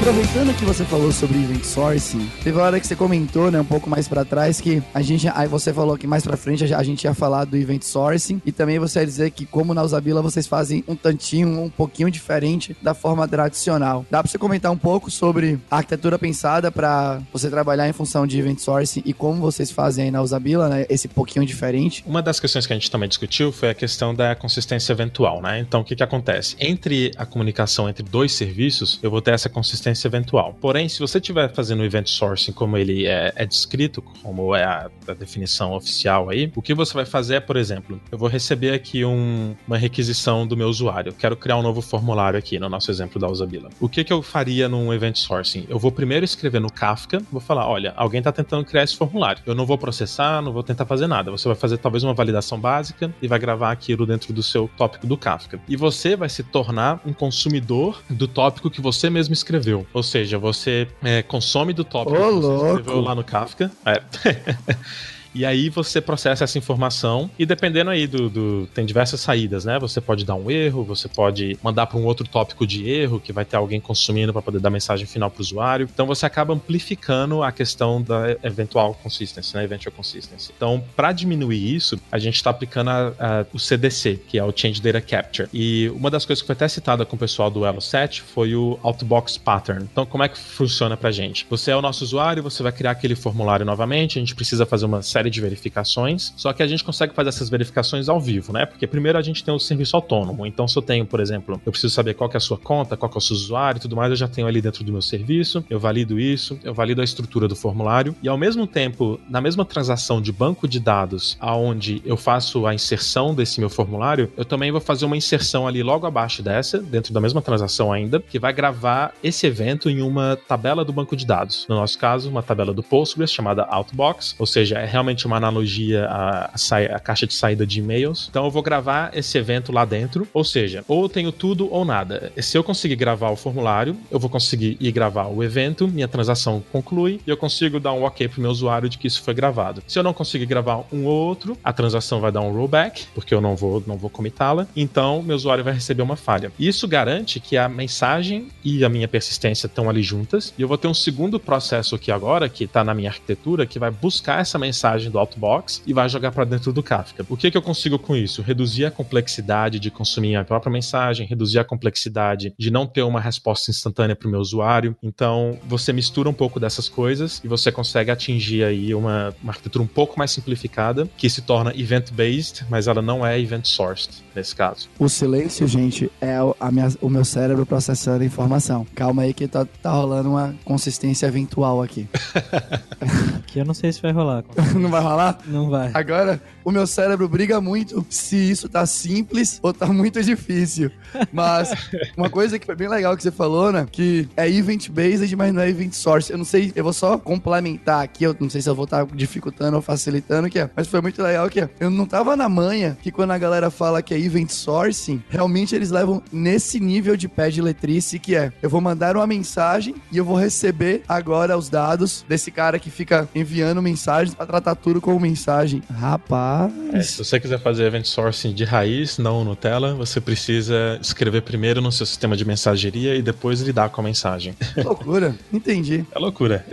Aproveitando 0.06 0.56
que 0.56 0.64
você 0.64 0.86
falou 0.86 1.12
sobre 1.12 1.40
event 1.40 1.64
sourcing, 1.64 2.30
teve 2.44 2.56
uma 2.56 2.64
hora 2.64 2.80
que 2.80 2.86
você 2.86 2.96
comentou, 2.96 3.50
né, 3.50 3.60
um 3.60 3.66
pouco 3.66 3.90
mais 3.90 4.08
para 4.08 4.24
trás 4.24 4.62
que 4.62 4.80
a 4.94 5.02
gente, 5.02 5.28
aí 5.30 5.48
você 5.48 5.74
falou 5.74 5.98
que 5.98 6.06
mais 6.06 6.24
para 6.24 6.38
frente 6.38 6.64
a 6.64 6.84
gente 6.84 7.06
ia 7.06 7.14
falar 7.16 7.44
do 7.44 7.58
event 7.58 7.82
sourcing 7.82 8.40
e 8.46 8.52
também 8.52 8.78
você 8.78 9.00
ia 9.00 9.06
dizer 9.08 9.32
que 9.32 9.48
como 9.48 9.74
na 9.74 9.82
Usabila 9.82 10.22
vocês 10.22 10.46
fazem 10.46 10.84
um 10.88 10.96
tantinho, 10.96 11.60
um 11.60 11.72
pouquinho 11.72 12.12
diferente 12.12 12.78
da 12.84 12.94
forma 12.94 13.28
tradicional. 13.28 14.06
Dá 14.12 14.22
para 14.22 14.32
você 14.32 14.38
comentar 14.38 14.72
um 14.72 14.78
pouco 14.78 15.10
sobre 15.10 15.60
a 15.72 15.78
arquitetura 15.78 16.20
pensada 16.20 16.72
para 16.72 17.20
você 17.34 17.50
trabalhar 17.50 17.90
em 17.90 17.94
função 17.94 18.28
de 18.28 18.38
event 18.38 18.60
sourcing 18.60 19.02
e 19.04 19.12
como 19.12 19.42
vocês 19.42 19.72
fazem 19.72 20.06
aí 20.06 20.12
na 20.12 20.22
Usabila, 20.22 20.70
né, 20.70 20.86
esse 20.88 21.08
pouquinho 21.08 21.44
diferente? 21.48 22.04
Uma 22.06 22.22
das 22.22 22.40
questões 22.40 22.68
que 22.68 22.74
a 22.74 22.76
gente 22.76 22.92
também 22.92 23.10
discutiu 23.10 23.52
foi 23.52 23.72
a 23.72 23.74
questão 23.74 24.14
da 24.14 24.36
consistência 24.36 24.94
eventual, 24.94 25.42
né? 25.42 25.62
Então 25.62 25.82
o 25.82 25.84
que 25.84 25.96
que 25.96 26.04
acontece? 26.04 26.56
Entre 26.60 27.12
a 27.18 27.26
comunicação 27.26 27.90
entre 27.90 28.04
dois 28.04 28.34
serviços, 28.34 29.00
eu 29.02 29.10
vou 29.10 29.20
ter 29.20 29.32
essa 29.32 29.50
consistência 29.50 29.95
eventual. 30.04 30.58
Porém, 30.60 30.90
se 30.90 31.00
você 31.00 31.20
estiver 31.20 31.52
fazendo 31.54 31.82
o 31.82 31.86
event 31.86 32.08
sourcing 32.08 32.52
como 32.52 32.78
ele 32.78 33.06
é, 33.06 33.32
é 33.36 33.46
descrito, 33.46 34.02
como 34.02 34.56
é 34.56 34.64
a, 34.64 34.90
a, 35.08 35.14
definição 35.14 35.74
oficial 35.74 36.30
aí, 36.30 36.52
o 36.56 36.62
que 36.62 36.74
você 36.74 36.94
vai 36.94 37.06
fazer 37.06 37.36
é, 37.36 37.40
por 37.40 37.56
exemplo, 37.56 38.00
eu 38.12 38.18
vou 38.18 38.28
receber 38.28 38.74
aqui 38.74 39.06
um, 39.06 39.56
uma 39.68 39.78
requisição 39.78 40.46
do 40.48 40.58
meu 40.58 40.68
usuário. 40.68 41.10
Eu 41.10 41.14
quero 41.14 41.36
criar 41.36 41.58
um 41.58 41.62
novo 41.62 41.82
formulário 41.82 42.38
aqui 42.38 42.60
no 42.60 42.70
nosso 42.70 42.90
exemplo 42.92 43.20
da 43.20 43.28
Usabila. 43.28 43.70
O 43.80 43.88
que, 43.88 44.04
que 44.04 44.12
eu 44.12 44.22
faria 44.22 44.68
num 44.68 44.94
event 44.94 45.18
sourcing? 45.18 45.66
Eu 45.70 45.80
vou 45.80 45.92
primeiro 45.92 46.26
escrever 46.26 46.60
no 46.60 46.72
Kafka, 46.72 47.22
vou 47.32 47.42
falar, 47.42 47.68
olha, 47.68 47.94
alguém 47.96 48.20
está 48.20 48.32
tentando 48.32 48.66
criar 48.66 48.84
esse 48.84 48.96
formulário. 48.96 49.42
Eu 49.46 49.56
não 49.56 49.66
vou 49.66 49.78
processar, 49.78 50.42
não 50.42 50.52
vou 50.52 50.64
tentar 50.64 50.86
fazer 50.86 51.08
nada. 51.08 51.32
Você 51.32 51.48
vai 51.48 51.56
fazer 51.56 51.78
talvez 51.78 52.04
uma 52.04 52.14
validação 52.14 52.60
básica 52.60 53.14
e 53.22 53.28
vai 53.28 53.40
gravar 53.40 53.72
aquilo 53.72 54.06
dentro 54.06 54.34
do 54.34 54.42
seu 54.42 54.70
tópico 54.78 55.08
do 55.08 55.18
Kafka. 55.18 55.60
E 55.68 55.76
você 55.76 56.16
vai 56.16 56.30
se 56.30 56.44
tornar 56.44 57.00
um 57.06 57.14
consumidor 57.14 58.02
do 58.10 58.28
tópico 58.28 58.70
que 58.70 58.82
você 58.82 59.10
mesmo 59.10 59.34
escreveu. 59.34 59.85
Ou 59.94 60.04
seja, 60.04 60.38
você 60.38 60.88
é, 61.04 61.22
consome 61.24 61.74
do 61.74 61.84
tópico 61.84 62.18
Ô, 62.18 62.28
que 62.28 62.46
você 62.46 62.68
escreveu 62.68 63.02
lá 63.02 63.16
no 63.16 63.24
Kafka. 63.24 63.72
É. 63.86 64.02
E 65.36 65.46
aí 65.46 65.68
você 65.68 66.00
processa 66.00 66.46
essa 66.46 66.58
informação 66.58 67.30
e 67.38 67.46
dependendo 67.46 67.90
aí 67.90 68.08
do, 68.08 68.30
do 68.30 68.70
tem 68.74 68.86
diversas 68.86 69.20
saídas, 69.20 69.66
né? 69.66 69.78
Você 69.80 70.00
pode 70.00 70.24
dar 70.24 70.36
um 70.36 70.50
erro, 70.50 70.82
você 70.86 71.10
pode 71.10 71.60
mandar 71.62 71.88
para 71.88 71.98
um 71.98 72.06
outro 72.06 72.26
tópico 72.26 72.66
de 72.66 72.90
erro 72.90 73.20
que 73.20 73.34
vai 73.34 73.44
ter 73.44 73.58
alguém 73.58 73.82
consumindo 73.82 74.32
para 74.32 74.42
poder 74.42 74.62
dar 74.62 74.70
mensagem 74.70 75.06
final 75.06 75.30
para 75.30 75.40
o 75.40 75.42
usuário. 75.42 75.90
Então 75.94 76.08
você 76.08 76.26
acaba 76.26 76.54
amplificando 76.54 77.44
a 77.44 77.52
questão 77.52 78.02
da 78.02 78.38
eventual 78.42 78.94
consistency, 78.94 79.58
né? 79.58 79.66
Eventual 79.66 79.92
consistency. 79.92 80.54
Então, 80.56 80.82
para 80.96 81.12
diminuir 81.12 81.76
isso, 81.76 82.00
a 82.10 82.18
gente 82.18 82.36
está 82.36 82.50
aplicando 82.50 82.90
a, 82.90 83.08
a, 83.20 83.46
o 83.52 83.60
CDC, 83.60 84.22
que 84.30 84.40
é 84.40 84.44
o 84.44 84.54
Change 84.56 84.82
Data 84.82 85.02
Capture. 85.02 85.50
E 85.54 85.90
uma 85.90 86.10
das 86.10 86.26
coisas 86.26 86.42
que 86.42 86.48
foi 86.48 86.54
até 86.54 86.70
citada 86.70 87.06
com 87.06 87.18
o 87.18 87.20
pessoal 87.20 87.52
do 87.52 87.66
Elo 87.66 87.82
7 87.82 88.22
foi 88.22 88.56
o 88.56 88.80
Outbox 88.82 89.38
Pattern. 89.38 89.84
Então, 89.92 90.06
como 90.06 90.24
é 90.24 90.30
que 90.30 90.38
funciona 90.38 90.96
pra 90.96 91.12
gente? 91.12 91.46
Você 91.50 91.72
é 91.72 91.76
o 91.76 91.82
nosso 91.82 92.06
usuário, 92.06 92.42
você 92.42 92.64
vai 92.64 92.72
criar 92.72 92.92
aquele 92.92 93.16
formulário 93.16 93.66
novamente, 93.66 94.18
a 94.18 94.22
gente 94.22 94.34
precisa 94.34 94.66
fazer 94.66 94.86
uma 94.86 95.02
série 95.02 95.25
de 95.30 95.42
verificações, 95.42 96.34
só 96.36 96.54
que 96.54 96.64
a 96.64 96.68
gente 96.68 96.84
consegue 96.84 97.14
fazer 97.14 97.30
essas 97.30 97.50
verificações 97.50 98.10
ao 98.10 98.20
vivo, 98.20 98.54
né? 98.54 98.66
Porque 98.66 98.88
primeiro 98.88 99.18
a 99.18 99.22
gente 99.22 99.44
tem 99.44 99.54
o 99.54 99.60
serviço 99.60 99.96
autônomo. 99.96 100.46
Então, 100.46 100.68
se 100.68 100.78
eu 100.78 100.82
tenho, 100.82 101.06
por 101.06 101.20
exemplo, 101.20 101.60
eu 101.66 101.72
preciso 101.72 101.94
saber 101.94 102.14
qual 102.14 102.30
é 102.34 102.38
a 102.38 102.40
sua 102.40 102.58
conta, 102.58 102.98
qual 102.98 103.12
é 103.14 103.18
o 103.18 103.22
seu 103.22 103.36
usuário 103.36 103.78
e 103.78 103.82
tudo 103.82 103.96
mais, 103.96 104.10
eu 104.10 104.16
já 104.16 104.28
tenho 104.28 104.48
ali 104.48 104.62
dentro 104.62 104.84
do 104.84 104.92
meu 104.92 105.02
serviço, 105.02 105.64
eu 105.70 105.80
valido 105.80 106.20
isso, 106.20 106.60
eu 106.64 106.74
valido 106.74 107.02
a 107.02 107.04
estrutura 107.04 107.48
do 107.48 107.56
formulário 107.56 108.16
e 108.22 108.28
ao 108.28 108.38
mesmo 108.38 108.68
tempo, 108.68 109.20
na 109.30 109.42
mesma 109.42 109.66
transação 109.66 110.22
de 110.22 110.32
banco 110.32 110.68
de 110.68 110.80
dados, 110.80 111.38
aonde 111.40 112.02
eu 112.06 112.18
faço 112.18 112.66
a 112.66 112.74
inserção 112.74 113.34
desse 113.34 113.60
meu 113.60 113.70
formulário, 113.70 114.32
eu 114.36 114.46
também 114.46 114.72
vou 114.72 114.82
fazer 114.82 115.06
uma 115.06 115.18
inserção 115.18 115.68
ali 115.68 115.82
logo 115.84 116.06
abaixo 116.06 116.42
dessa, 116.42 116.80
dentro 116.80 117.14
da 117.14 117.22
mesma 117.22 117.42
transação 117.42 117.92
ainda, 117.92 118.20
que 118.20 118.40
vai 118.40 118.54
gravar 118.54 119.14
esse 119.24 119.46
evento 119.46 119.90
em 119.90 120.02
uma 120.02 120.38
tabela 120.48 120.84
do 120.84 120.92
banco 120.92 121.16
de 121.16 121.26
dados. 121.26 121.66
No 121.70 121.76
nosso 121.76 121.98
caso, 121.98 122.30
uma 122.30 122.44
tabela 122.44 122.74
do 122.74 122.84
Postgres 122.84 123.32
chamada 123.32 123.64
Outbox, 123.64 124.36
ou 124.38 124.46
seja, 124.46 124.80
é 124.80 124.86
realmente 124.86 125.15
uma 125.24 125.38
analogia 125.38 126.06
à, 126.06 126.52
à, 126.94 127.00
caixa 127.00 127.26
de 127.26 127.34
saída 127.34 127.66
de 127.66 127.80
e-mails. 127.80 128.28
Então 128.30 128.44
eu 128.44 128.52
vou 128.52 128.62
gravar 128.62 129.12
esse 129.14 129.38
evento 129.38 129.72
lá 129.72 129.86
dentro, 129.86 130.28
ou 130.34 130.44
seja, 130.44 130.84
ou 130.88 131.08
tenho 131.08 131.32
tudo 131.32 131.72
ou 131.72 131.86
nada. 131.86 132.32
Se 132.38 132.58
eu 132.58 132.64
conseguir 132.64 132.96
gravar 132.96 133.30
o 133.30 133.36
formulário, 133.36 133.96
eu 134.12 134.20
vou 134.20 134.30
conseguir 134.30 134.78
ir 134.80 134.92
gravar 134.92 135.28
o 135.28 135.44
evento, 135.44 135.88
minha 135.88 136.08
transação 136.08 136.64
conclui 136.72 137.22
e 137.26 137.30
eu 137.30 137.38
consigo 137.38 137.80
dar 137.80 137.94
um 137.94 138.04
ok 138.04 138.28
pro 138.28 138.42
meu 138.42 138.52
usuário 138.52 138.90
de 138.90 138.98
que 138.98 139.08
isso 139.08 139.22
foi 139.22 139.34
gravado. 139.34 139.84
Se 139.88 140.00
eu 140.00 140.04
não 140.04 140.14
conseguir 140.14 140.46
gravar 140.46 140.84
um 140.92 141.06
ou 141.06 141.28
outro, 141.28 141.58
a 141.64 141.72
transação 141.72 142.20
vai 142.20 142.32
dar 142.32 142.42
um 142.42 142.52
rollback, 142.52 143.06
porque 143.14 143.34
eu 143.34 143.42
não 143.42 143.56
vou, 143.56 143.84
não 143.86 143.98
vou 143.98 144.10
comitá-la, 144.10 144.68
então 144.76 145.22
meu 145.22 145.36
usuário 145.36 145.64
vai 145.64 145.74
receber 145.74 146.02
uma 146.02 146.16
falha. 146.16 146.52
Isso 146.60 146.88
garante 146.88 147.40
que 147.40 147.58
a 147.58 147.70
mensagem 147.70 148.48
e 148.64 148.84
a 148.84 148.90
minha 148.90 149.08
persistência 149.08 149.68
estão 149.68 149.90
ali 149.90 150.02
juntas, 150.02 150.54
e 150.58 150.62
eu 150.62 150.68
vou 150.68 150.78
ter 150.78 150.88
um 150.88 150.94
segundo 150.94 151.40
processo 151.40 151.96
aqui 151.96 152.12
agora, 152.12 152.50
que 152.50 152.64
está 152.64 152.84
na 152.84 152.94
minha 152.94 153.10
arquitetura, 153.10 153.66
que 153.66 153.80
vai 153.80 153.92
buscar 153.92 154.40
essa 154.40 154.58
mensagem 154.58 155.05
do 155.10 155.20
Outbox 155.20 155.82
e 155.86 155.94
vai 155.94 156.08
jogar 156.10 156.32
para 156.32 156.46
dentro 156.46 156.72
do 156.72 156.84
Kafka. 156.84 157.26
O 157.30 157.38
que, 157.38 157.52
que 157.52 157.58
eu 157.58 157.62
consigo 157.62 157.98
com 157.98 158.16
isso? 158.16 158.42
Reduzir 158.42 158.86
a 158.86 158.92
complexidade 158.92 159.80
de 159.80 159.92
consumir 159.92 160.36
a 160.36 160.44
própria 160.44 160.72
mensagem, 160.72 161.28
reduzir 161.28 161.60
a 161.60 161.64
complexidade 161.64 162.54
de 162.58 162.72
não 162.72 162.86
ter 162.86 163.04
uma 163.04 163.20
resposta 163.20 163.72
instantânea 163.72 164.16
para 164.16 164.28
o 164.28 164.32
meu 164.32 164.40
usuário. 164.40 164.96
Então, 165.02 165.58
você 165.66 165.92
mistura 165.94 166.30
um 166.30 166.34
pouco 166.34 166.60
dessas 166.60 166.90
coisas 166.90 167.42
e 167.44 167.48
você 167.48 167.72
consegue 167.72 168.12
atingir 168.12 168.64
aí 168.64 168.94
uma, 168.94 169.34
uma 169.42 169.52
arquitetura 169.52 169.84
um 169.84 169.88
pouco 169.88 170.18
mais 170.18 170.32
simplificada, 170.32 171.08
que 171.18 171.30
se 171.30 171.42
torna 171.42 171.74
event-based, 171.76 172.66
mas 172.70 172.88
ela 172.88 173.02
não 173.02 173.26
é 173.26 173.40
event-sourced 173.40 174.24
nesse 174.36 174.56
caso. 174.56 174.90
O 175.00 175.08
silêncio, 175.10 175.68
gente, 175.68 176.12
é 176.22 176.38
minha, 176.72 176.90
o 177.02 177.10
meu 177.10 177.26
cérebro 177.26 177.66
processando 177.66 178.24
informação. 178.24 178.86
Calma 178.96 179.24
aí 179.24 179.34
que 179.34 179.48
tá, 179.48 179.66
tá 179.82 179.92
rolando 179.92 180.30
uma 180.30 180.56
consistência 180.64 181.26
eventual 181.28 181.82
aqui. 181.82 182.08
eu 183.60 183.66
não 183.66 183.74
sei 183.74 183.92
se 183.92 184.02
vai 184.02 184.12
rolar. 184.12 184.44
não 184.76 184.90
vai 184.90 185.02
rolar? 185.02 185.40
Não 185.48 185.70
vai. 185.70 185.92
Agora, 185.94 186.42
o 186.64 186.72
meu 186.72 186.86
cérebro 186.86 187.28
briga 187.28 187.62
muito 187.62 188.06
se 188.10 188.36
isso 188.36 188.68
tá 188.68 188.86
simples 188.86 189.60
ou 189.62 189.74
tá 189.74 189.88
muito 189.88 190.22
difícil. 190.22 190.92
Mas 191.32 191.72
uma 192.18 192.30
coisa 192.30 192.60
que 192.60 192.66
foi 192.66 192.76
bem 192.76 192.88
legal 192.88 193.16
que 193.16 193.24
você 193.24 193.32
falou, 193.32 193.72
né? 193.72 193.88
Que 193.92 194.28
é 194.36 194.50
event-based, 194.50 195.36
mas 195.36 195.54
não 195.54 195.62
é 195.62 195.70
event-source. 195.70 196.32
Eu 196.32 196.38
não 196.38 196.46
sei, 196.46 196.72
eu 196.76 196.84
vou 196.84 196.94
só 196.94 197.18
complementar 197.18 198.04
aqui, 198.04 198.24
eu 198.24 198.36
não 198.40 198.50
sei 198.50 198.62
se 198.62 198.70
eu 198.70 198.76
vou 198.76 198.86
estar 198.86 199.06
tá 199.06 199.16
dificultando 199.16 199.76
ou 199.76 199.82
facilitando, 199.82 200.50
que 200.50 200.60
é, 200.60 200.70
mas 200.76 200.88
foi 200.88 201.02
muito 201.02 201.22
legal 201.22 201.50
que 201.50 201.62
é, 201.62 201.70
eu 201.80 201.90
não 201.90 202.06
tava 202.06 202.36
na 202.36 202.50
manha 202.50 202.98
que 203.02 203.12
quando 203.12 203.32
a 203.32 203.38
galera 203.38 203.70
fala 203.70 204.02
que 204.02 204.14
é 204.14 204.20
event 204.20 204.50
sourcing, 204.50 205.24
realmente 205.30 205.76
eles 205.76 205.92
levam 205.92 206.22
nesse 206.32 206.80
nível 206.80 207.16
de 207.16 207.28
pé 207.28 207.50
de 207.50 207.62
letrice 207.62 208.20
que 208.20 208.36
é, 208.36 208.52
eu 208.62 208.70
vou 208.70 208.82
mandar 208.82 209.16
uma 209.16 209.28
mensagem 209.28 209.96
e 210.12 210.18
eu 210.18 210.26
vou 210.26 210.36
receber 210.36 211.04
agora 211.08 211.58
os 211.58 211.70
dados 211.70 212.26
desse 212.28 212.52
cara 212.52 212.80
que 212.80 212.90
fica 212.90 213.28
enviando 213.34 213.45
mensagens 213.82 214.36
para 214.36 214.46
tratar 214.46 214.76
tudo 214.76 215.02
como 215.02 215.20
mensagem. 215.20 215.82
Rapaz. 215.92 216.72
É, 216.94 217.02
se 217.02 217.18
você 217.18 217.40
quiser 217.40 217.60
fazer 217.60 217.86
event 217.86 218.06
sourcing 218.06 218.54
de 218.54 218.64
raiz, 218.64 219.18
não 219.18 219.44
Nutella, 219.44 219.94
você 219.96 220.20
precisa 220.20 221.00
escrever 221.02 221.42
primeiro 221.42 221.82
no 221.82 221.92
seu 221.92 222.06
sistema 222.06 222.36
de 222.36 222.46
mensageria 222.46 223.16
e 223.16 223.22
depois 223.22 223.62
lidar 223.62 223.90
com 223.90 224.02
a 224.02 224.04
mensagem. 224.04 224.56
Loucura. 224.84 225.36
Entendi. 225.52 226.06
É 226.12 226.20
loucura. 226.20 226.66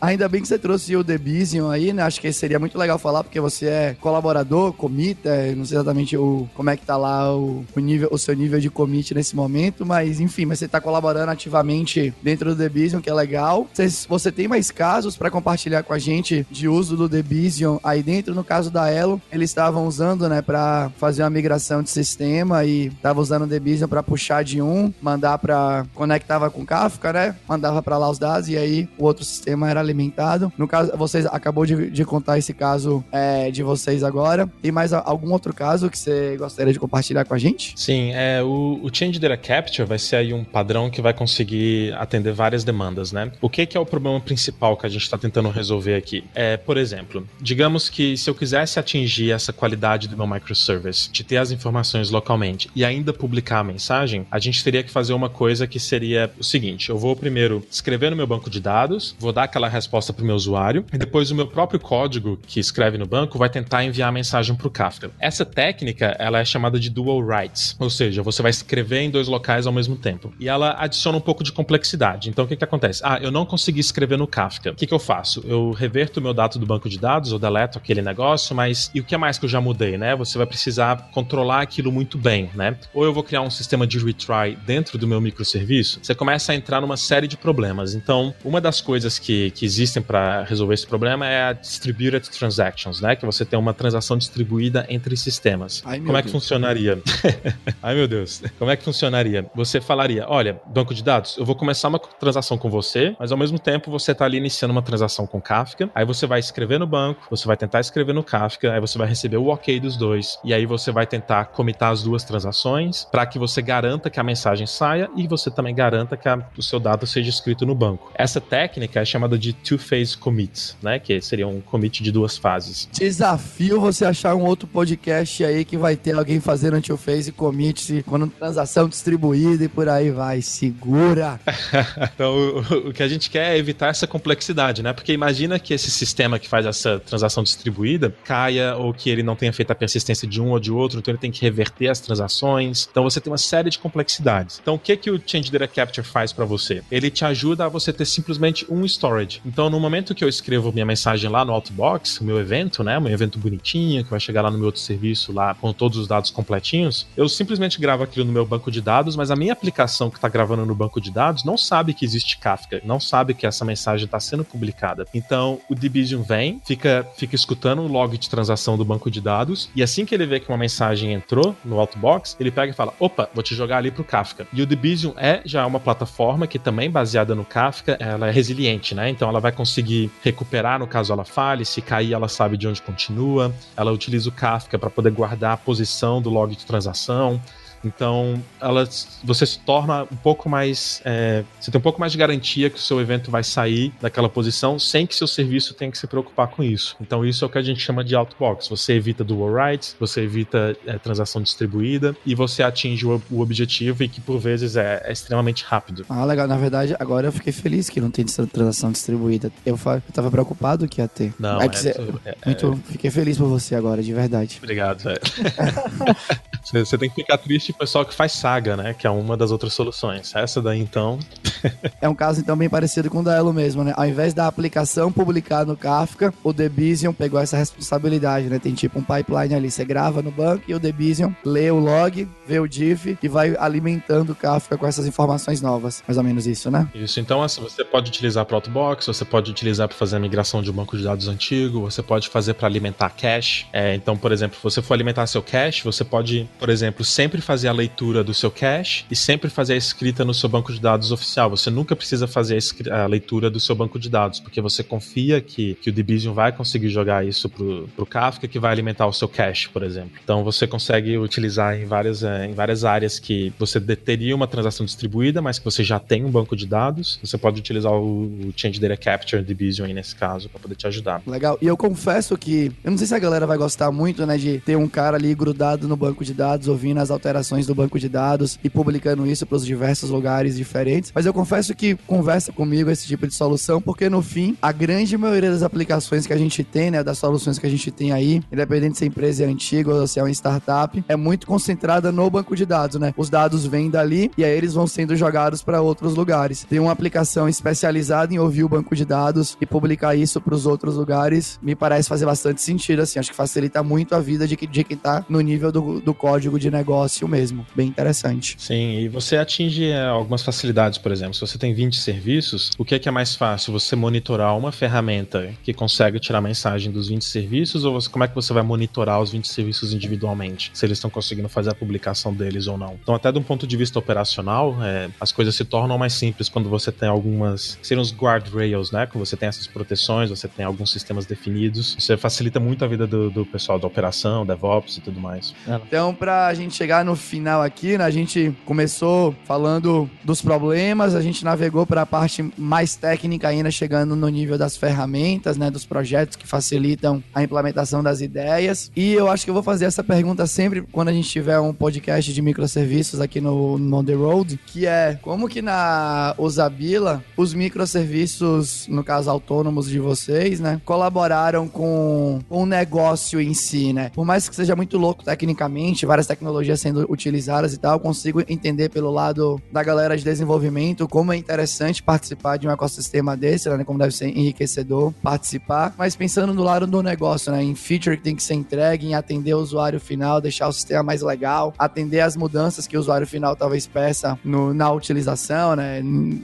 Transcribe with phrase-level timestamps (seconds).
[0.00, 2.02] Ainda bem que você trouxe o Debizion aí, né?
[2.02, 6.48] Acho que seria muito legal falar porque você é colaborador, comita, não sei exatamente o,
[6.54, 9.84] como é que tá lá o, o, nível, o seu nível de commit nesse momento,
[9.84, 13.68] mas enfim, mas você tá colaborando ativamente dentro do Debizion, que é legal.
[13.72, 16.07] Você, você tem mais casos para compartilhar com a gente
[16.50, 18.34] de uso do Debizion aí dentro?
[18.34, 22.86] No caso da Elo, eles estavam usando, né, para fazer uma migração de sistema e
[22.86, 27.36] estavam usando o Debizion para puxar de um, mandar para conectava com Kafka, né?
[27.46, 30.52] Mandava para lá os dados e aí o outro sistema era alimentado.
[30.56, 34.48] No caso, vocês acabou de, de contar esse caso é, de vocês agora.
[34.62, 37.74] Tem mais algum outro caso que você gostaria de compartilhar com a gente?
[37.76, 41.94] Sim, é, o, o Change Data Capture vai ser aí um padrão que vai conseguir
[41.94, 43.30] atender várias demandas, né?
[43.40, 46.24] O que, que é o problema principal que a gente está tentando resolver aqui?
[46.34, 51.24] É, por exemplo, digamos que se eu quisesse atingir essa qualidade do meu microservice, de
[51.24, 55.28] ter as informações localmente e ainda publicar a mensagem, a gente teria que fazer uma
[55.28, 59.32] coisa que seria o seguinte: eu vou primeiro escrever no meu banco de dados, vou
[59.32, 62.98] dar aquela resposta para o meu usuário, e depois o meu próprio código que escreve
[62.98, 65.10] no banco vai tentar enviar a mensagem para o Kafka.
[65.18, 69.28] Essa técnica ela é chamada de dual writes, ou seja, você vai escrever em dois
[69.28, 70.32] locais ao mesmo tempo.
[70.38, 72.28] E ela adiciona um pouco de complexidade.
[72.28, 73.00] Então o que, que acontece?
[73.04, 74.72] Ah, eu não consegui escrever no Kafka.
[74.72, 75.42] O que, que eu faço?
[75.46, 79.00] Eu reverto o meu dado do banco de dados, ou deleto aquele negócio, mas e
[79.00, 80.14] o que é mais que eu já mudei, né?
[80.16, 82.76] Você vai precisar controlar aquilo muito bem, né?
[82.92, 86.54] Ou eu vou criar um sistema de retry dentro do meu microserviço, você começa a
[86.54, 87.94] entrar numa série de problemas.
[87.94, 93.00] Então, uma das coisas que, que existem para resolver esse problema é a distributed transactions,
[93.00, 93.14] né?
[93.14, 95.82] Que você tem uma transação distribuída entre sistemas.
[95.84, 97.00] Ai, Como é que funcionaria?
[97.82, 98.42] Ai, meu Deus.
[98.58, 99.46] Como é que funcionaria?
[99.54, 103.38] Você falaria, olha, banco de dados, eu vou começar uma transação com você, mas ao
[103.38, 106.86] mesmo tempo você está ali iniciando uma transação com Kafka, aí você vai escrever no
[106.86, 110.38] banco, você vai tentar escrever no Kafka, aí você vai receber o ok dos dois,
[110.44, 114.24] e aí você vai tentar comitar as duas transações para que você garanta que a
[114.24, 118.12] mensagem saia e você também garanta que a, o seu dado seja escrito no banco.
[118.14, 120.98] Essa técnica é chamada de two-phase commit, né?
[120.98, 122.88] Que seria um commit de duas fases.
[122.92, 128.28] Desafio você achar um outro podcast aí que vai ter alguém fazendo two-phase commit quando
[128.28, 130.42] transação distribuída e por aí vai.
[130.42, 131.40] Segura!
[132.14, 134.92] então, o, o, que a gente quer é evitar essa complexidade, né?
[134.92, 139.36] Porque imagina que esse sistema que faz essa transação distribuída caia ou que ele não
[139.36, 142.00] tenha feito a persistência de um ou de outro, então ele tem que reverter as
[142.00, 142.88] transações.
[142.90, 144.58] Então você tem uma série de complexidades.
[144.60, 146.82] Então o que que o Change Data Capture faz para você?
[146.90, 149.40] Ele te ajuda a você ter simplesmente um storage.
[149.44, 152.98] Então no momento que eu escrevo minha mensagem lá no Outbox, o meu evento, né,
[152.98, 156.06] meu evento bonitinho que vai chegar lá no meu outro serviço lá com todos os
[156.06, 160.10] dados completinhos, eu simplesmente gravo aquilo no meu banco de dados, mas a minha aplicação
[160.10, 163.46] que está gravando no banco de dados não sabe que existe Kafka, não sabe que
[163.46, 165.06] essa mensagem está sendo publicada.
[165.14, 169.70] Então o Debizium vem, fica, fica escutando o log de transação do banco de dados
[169.74, 172.92] e assim que ele vê que uma mensagem entrou no Outbox, ele pega e fala:
[172.98, 174.46] opa, vou te jogar ali pro Kafka.
[174.52, 178.94] E o Debizium é já uma plataforma que também baseada no Kafka, ela é resiliente,
[178.94, 179.08] né?
[179.08, 182.82] Então ela vai conseguir recuperar no caso ela fale, se cair ela sabe de onde
[182.82, 187.40] continua, ela utiliza o Kafka para poder guardar a posição do log de transação.
[187.84, 188.88] Então, ela,
[189.22, 191.00] você se torna um pouco mais.
[191.04, 194.28] É, você tem um pouco mais de garantia que o seu evento vai sair daquela
[194.28, 196.96] posição sem que seu serviço tenha que se preocupar com isso.
[197.00, 198.68] Então, isso é o que a gente chama de outbox.
[198.68, 204.02] Você evita dual writes, você evita é, transação distribuída e você atinge o, o objetivo
[204.02, 206.04] e que por vezes é, é, extremamente rápido.
[206.08, 206.46] Ah, legal.
[206.46, 209.52] Na verdade, agora eu fiquei feliz que não tem transação distribuída.
[209.64, 211.32] Eu, eu tava preocupado que ia ter.
[211.38, 211.90] Não, é, é, você,
[212.24, 214.58] é, muito, fiquei feliz por você agora, de verdade.
[214.58, 215.20] Obrigado, velho.
[216.72, 218.94] você tem que ficar triste existe pessoal que faz saga, né?
[218.94, 220.34] Que é uma das outras soluções.
[220.34, 221.18] Essa daí, então.
[222.00, 223.92] é um caso, então, bem parecido com o da Elo mesmo, né?
[223.96, 228.58] Ao invés da aplicação publicar no Kafka, o Debizium pegou essa responsabilidade, né?
[228.58, 229.70] Tem tipo um pipeline ali.
[229.70, 233.56] Você grava no banco e o Debizium lê o log, vê o diff e vai
[233.58, 236.02] alimentando o Kafka com essas informações novas.
[236.06, 236.88] Mais ou menos isso, né?
[236.94, 237.20] Isso.
[237.20, 240.70] Então, assim, você pode utilizar para Outbox, você pode utilizar para fazer a migração de
[240.70, 243.66] um banco de dados antigo, você pode fazer para alimentar cache.
[243.72, 247.40] É, então, por exemplo, se você for alimentar seu cache, você pode, por exemplo, sempre
[247.40, 250.80] fazer a leitura do seu cache e sempre fazer a escrita no seu banco de
[250.80, 251.50] dados oficial.
[251.50, 252.58] Você nunca precisa fazer
[252.90, 256.34] a, a leitura do seu banco de dados, porque você confia que, que o Debizium
[256.34, 260.12] vai conseguir jogar isso pro, pro Kafka, que vai alimentar o seu cache, por exemplo.
[260.22, 264.84] Então você consegue utilizar em várias, é, em várias áreas que você teria uma transação
[264.84, 267.18] distribuída, mas que você já tem um banco de dados.
[267.22, 270.86] Você pode utilizar o, o Change Data Capture Debizium aí nesse caso para poder te
[270.86, 271.22] ajudar.
[271.26, 271.58] Legal.
[271.62, 274.58] E eu confesso que eu não sei se a galera vai gostar muito, né, de
[274.58, 278.08] ter um cara ali grudado no banco de dados ouvindo as alterações do banco de
[278.08, 281.12] dados e publicando isso para os diversos lugares diferentes.
[281.14, 285.16] Mas eu confesso que conversa comigo esse tipo de solução, porque no fim, a grande
[285.18, 288.40] maioria das aplicações que a gente tem, né, das soluções que a gente tem aí,
[288.50, 292.30] independente se a empresa é antiga ou se é uma startup, é muito concentrada no
[292.30, 293.12] banco de dados, né?
[293.16, 296.64] Os dados vêm dali e aí eles vão sendo jogados para outros lugares.
[296.68, 300.66] Tem uma aplicação especializada em ouvir o banco de dados e publicar isso para os
[300.66, 303.18] outros lugares, me parece fazer bastante sentido, assim.
[303.18, 306.58] Acho que facilita muito a vida de, de quem está no nível do, do código
[306.58, 307.66] de negócio mesmo.
[307.74, 308.54] Bem interessante.
[308.58, 311.34] Sim, e você atinge é, algumas facilidades, por exemplo.
[311.34, 313.72] Se você tem 20 serviços, o que é que é mais fácil?
[313.72, 318.28] Você monitorar uma ferramenta que consegue tirar mensagem dos 20 serviços ou você, como é
[318.28, 320.70] que você vai monitorar os 20 serviços individualmente?
[320.74, 322.98] Se eles estão conseguindo fazer a publicação deles ou não.
[323.02, 326.48] Então, até de um ponto de vista operacional, é, as coisas se tornam mais simples
[326.50, 329.06] quando você tem algumas, seriam os guardrails, né?
[329.06, 331.96] Quando você tem essas proteções, você tem alguns sistemas definidos.
[331.98, 335.54] Você facilita muito a vida do, do pessoal da operação, DevOps e tudo mais.
[335.66, 338.04] Então, pra gente chegar no final aqui, né?
[338.04, 343.70] A gente começou falando dos problemas, a gente navegou para a parte mais técnica ainda,
[343.70, 345.70] chegando no nível das ferramentas, né?
[345.70, 348.90] Dos projetos que facilitam a implementação das ideias.
[348.96, 351.72] E eu acho que eu vou fazer essa pergunta sempre quando a gente tiver um
[351.72, 357.22] podcast de microserviços aqui no, no On The Road, que é como que na Usabila
[357.36, 360.80] os microserviços, no caso autônomos de vocês, né?
[360.84, 364.10] Colaboraram com, o negócio em si, né?
[364.14, 368.88] Por mais que seja muito louco tecnicamente, várias tecnologias sendo utilizadas e tal, consigo entender
[368.88, 373.84] pelo lado da galera de desenvolvimento como é interessante participar de um ecossistema desse, né?
[373.84, 375.94] Como deve ser enriquecedor participar.
[375.98, 377.62] Mas pensando no lado do negócio, né?
[377.62, 381.02] Em feature que tem que ser entregue, em atender o usuário final, deixar o sistema
[381.02, 386.00] mais legal, atender as mudanças que o usuário final talvez peça no, na utilização, né?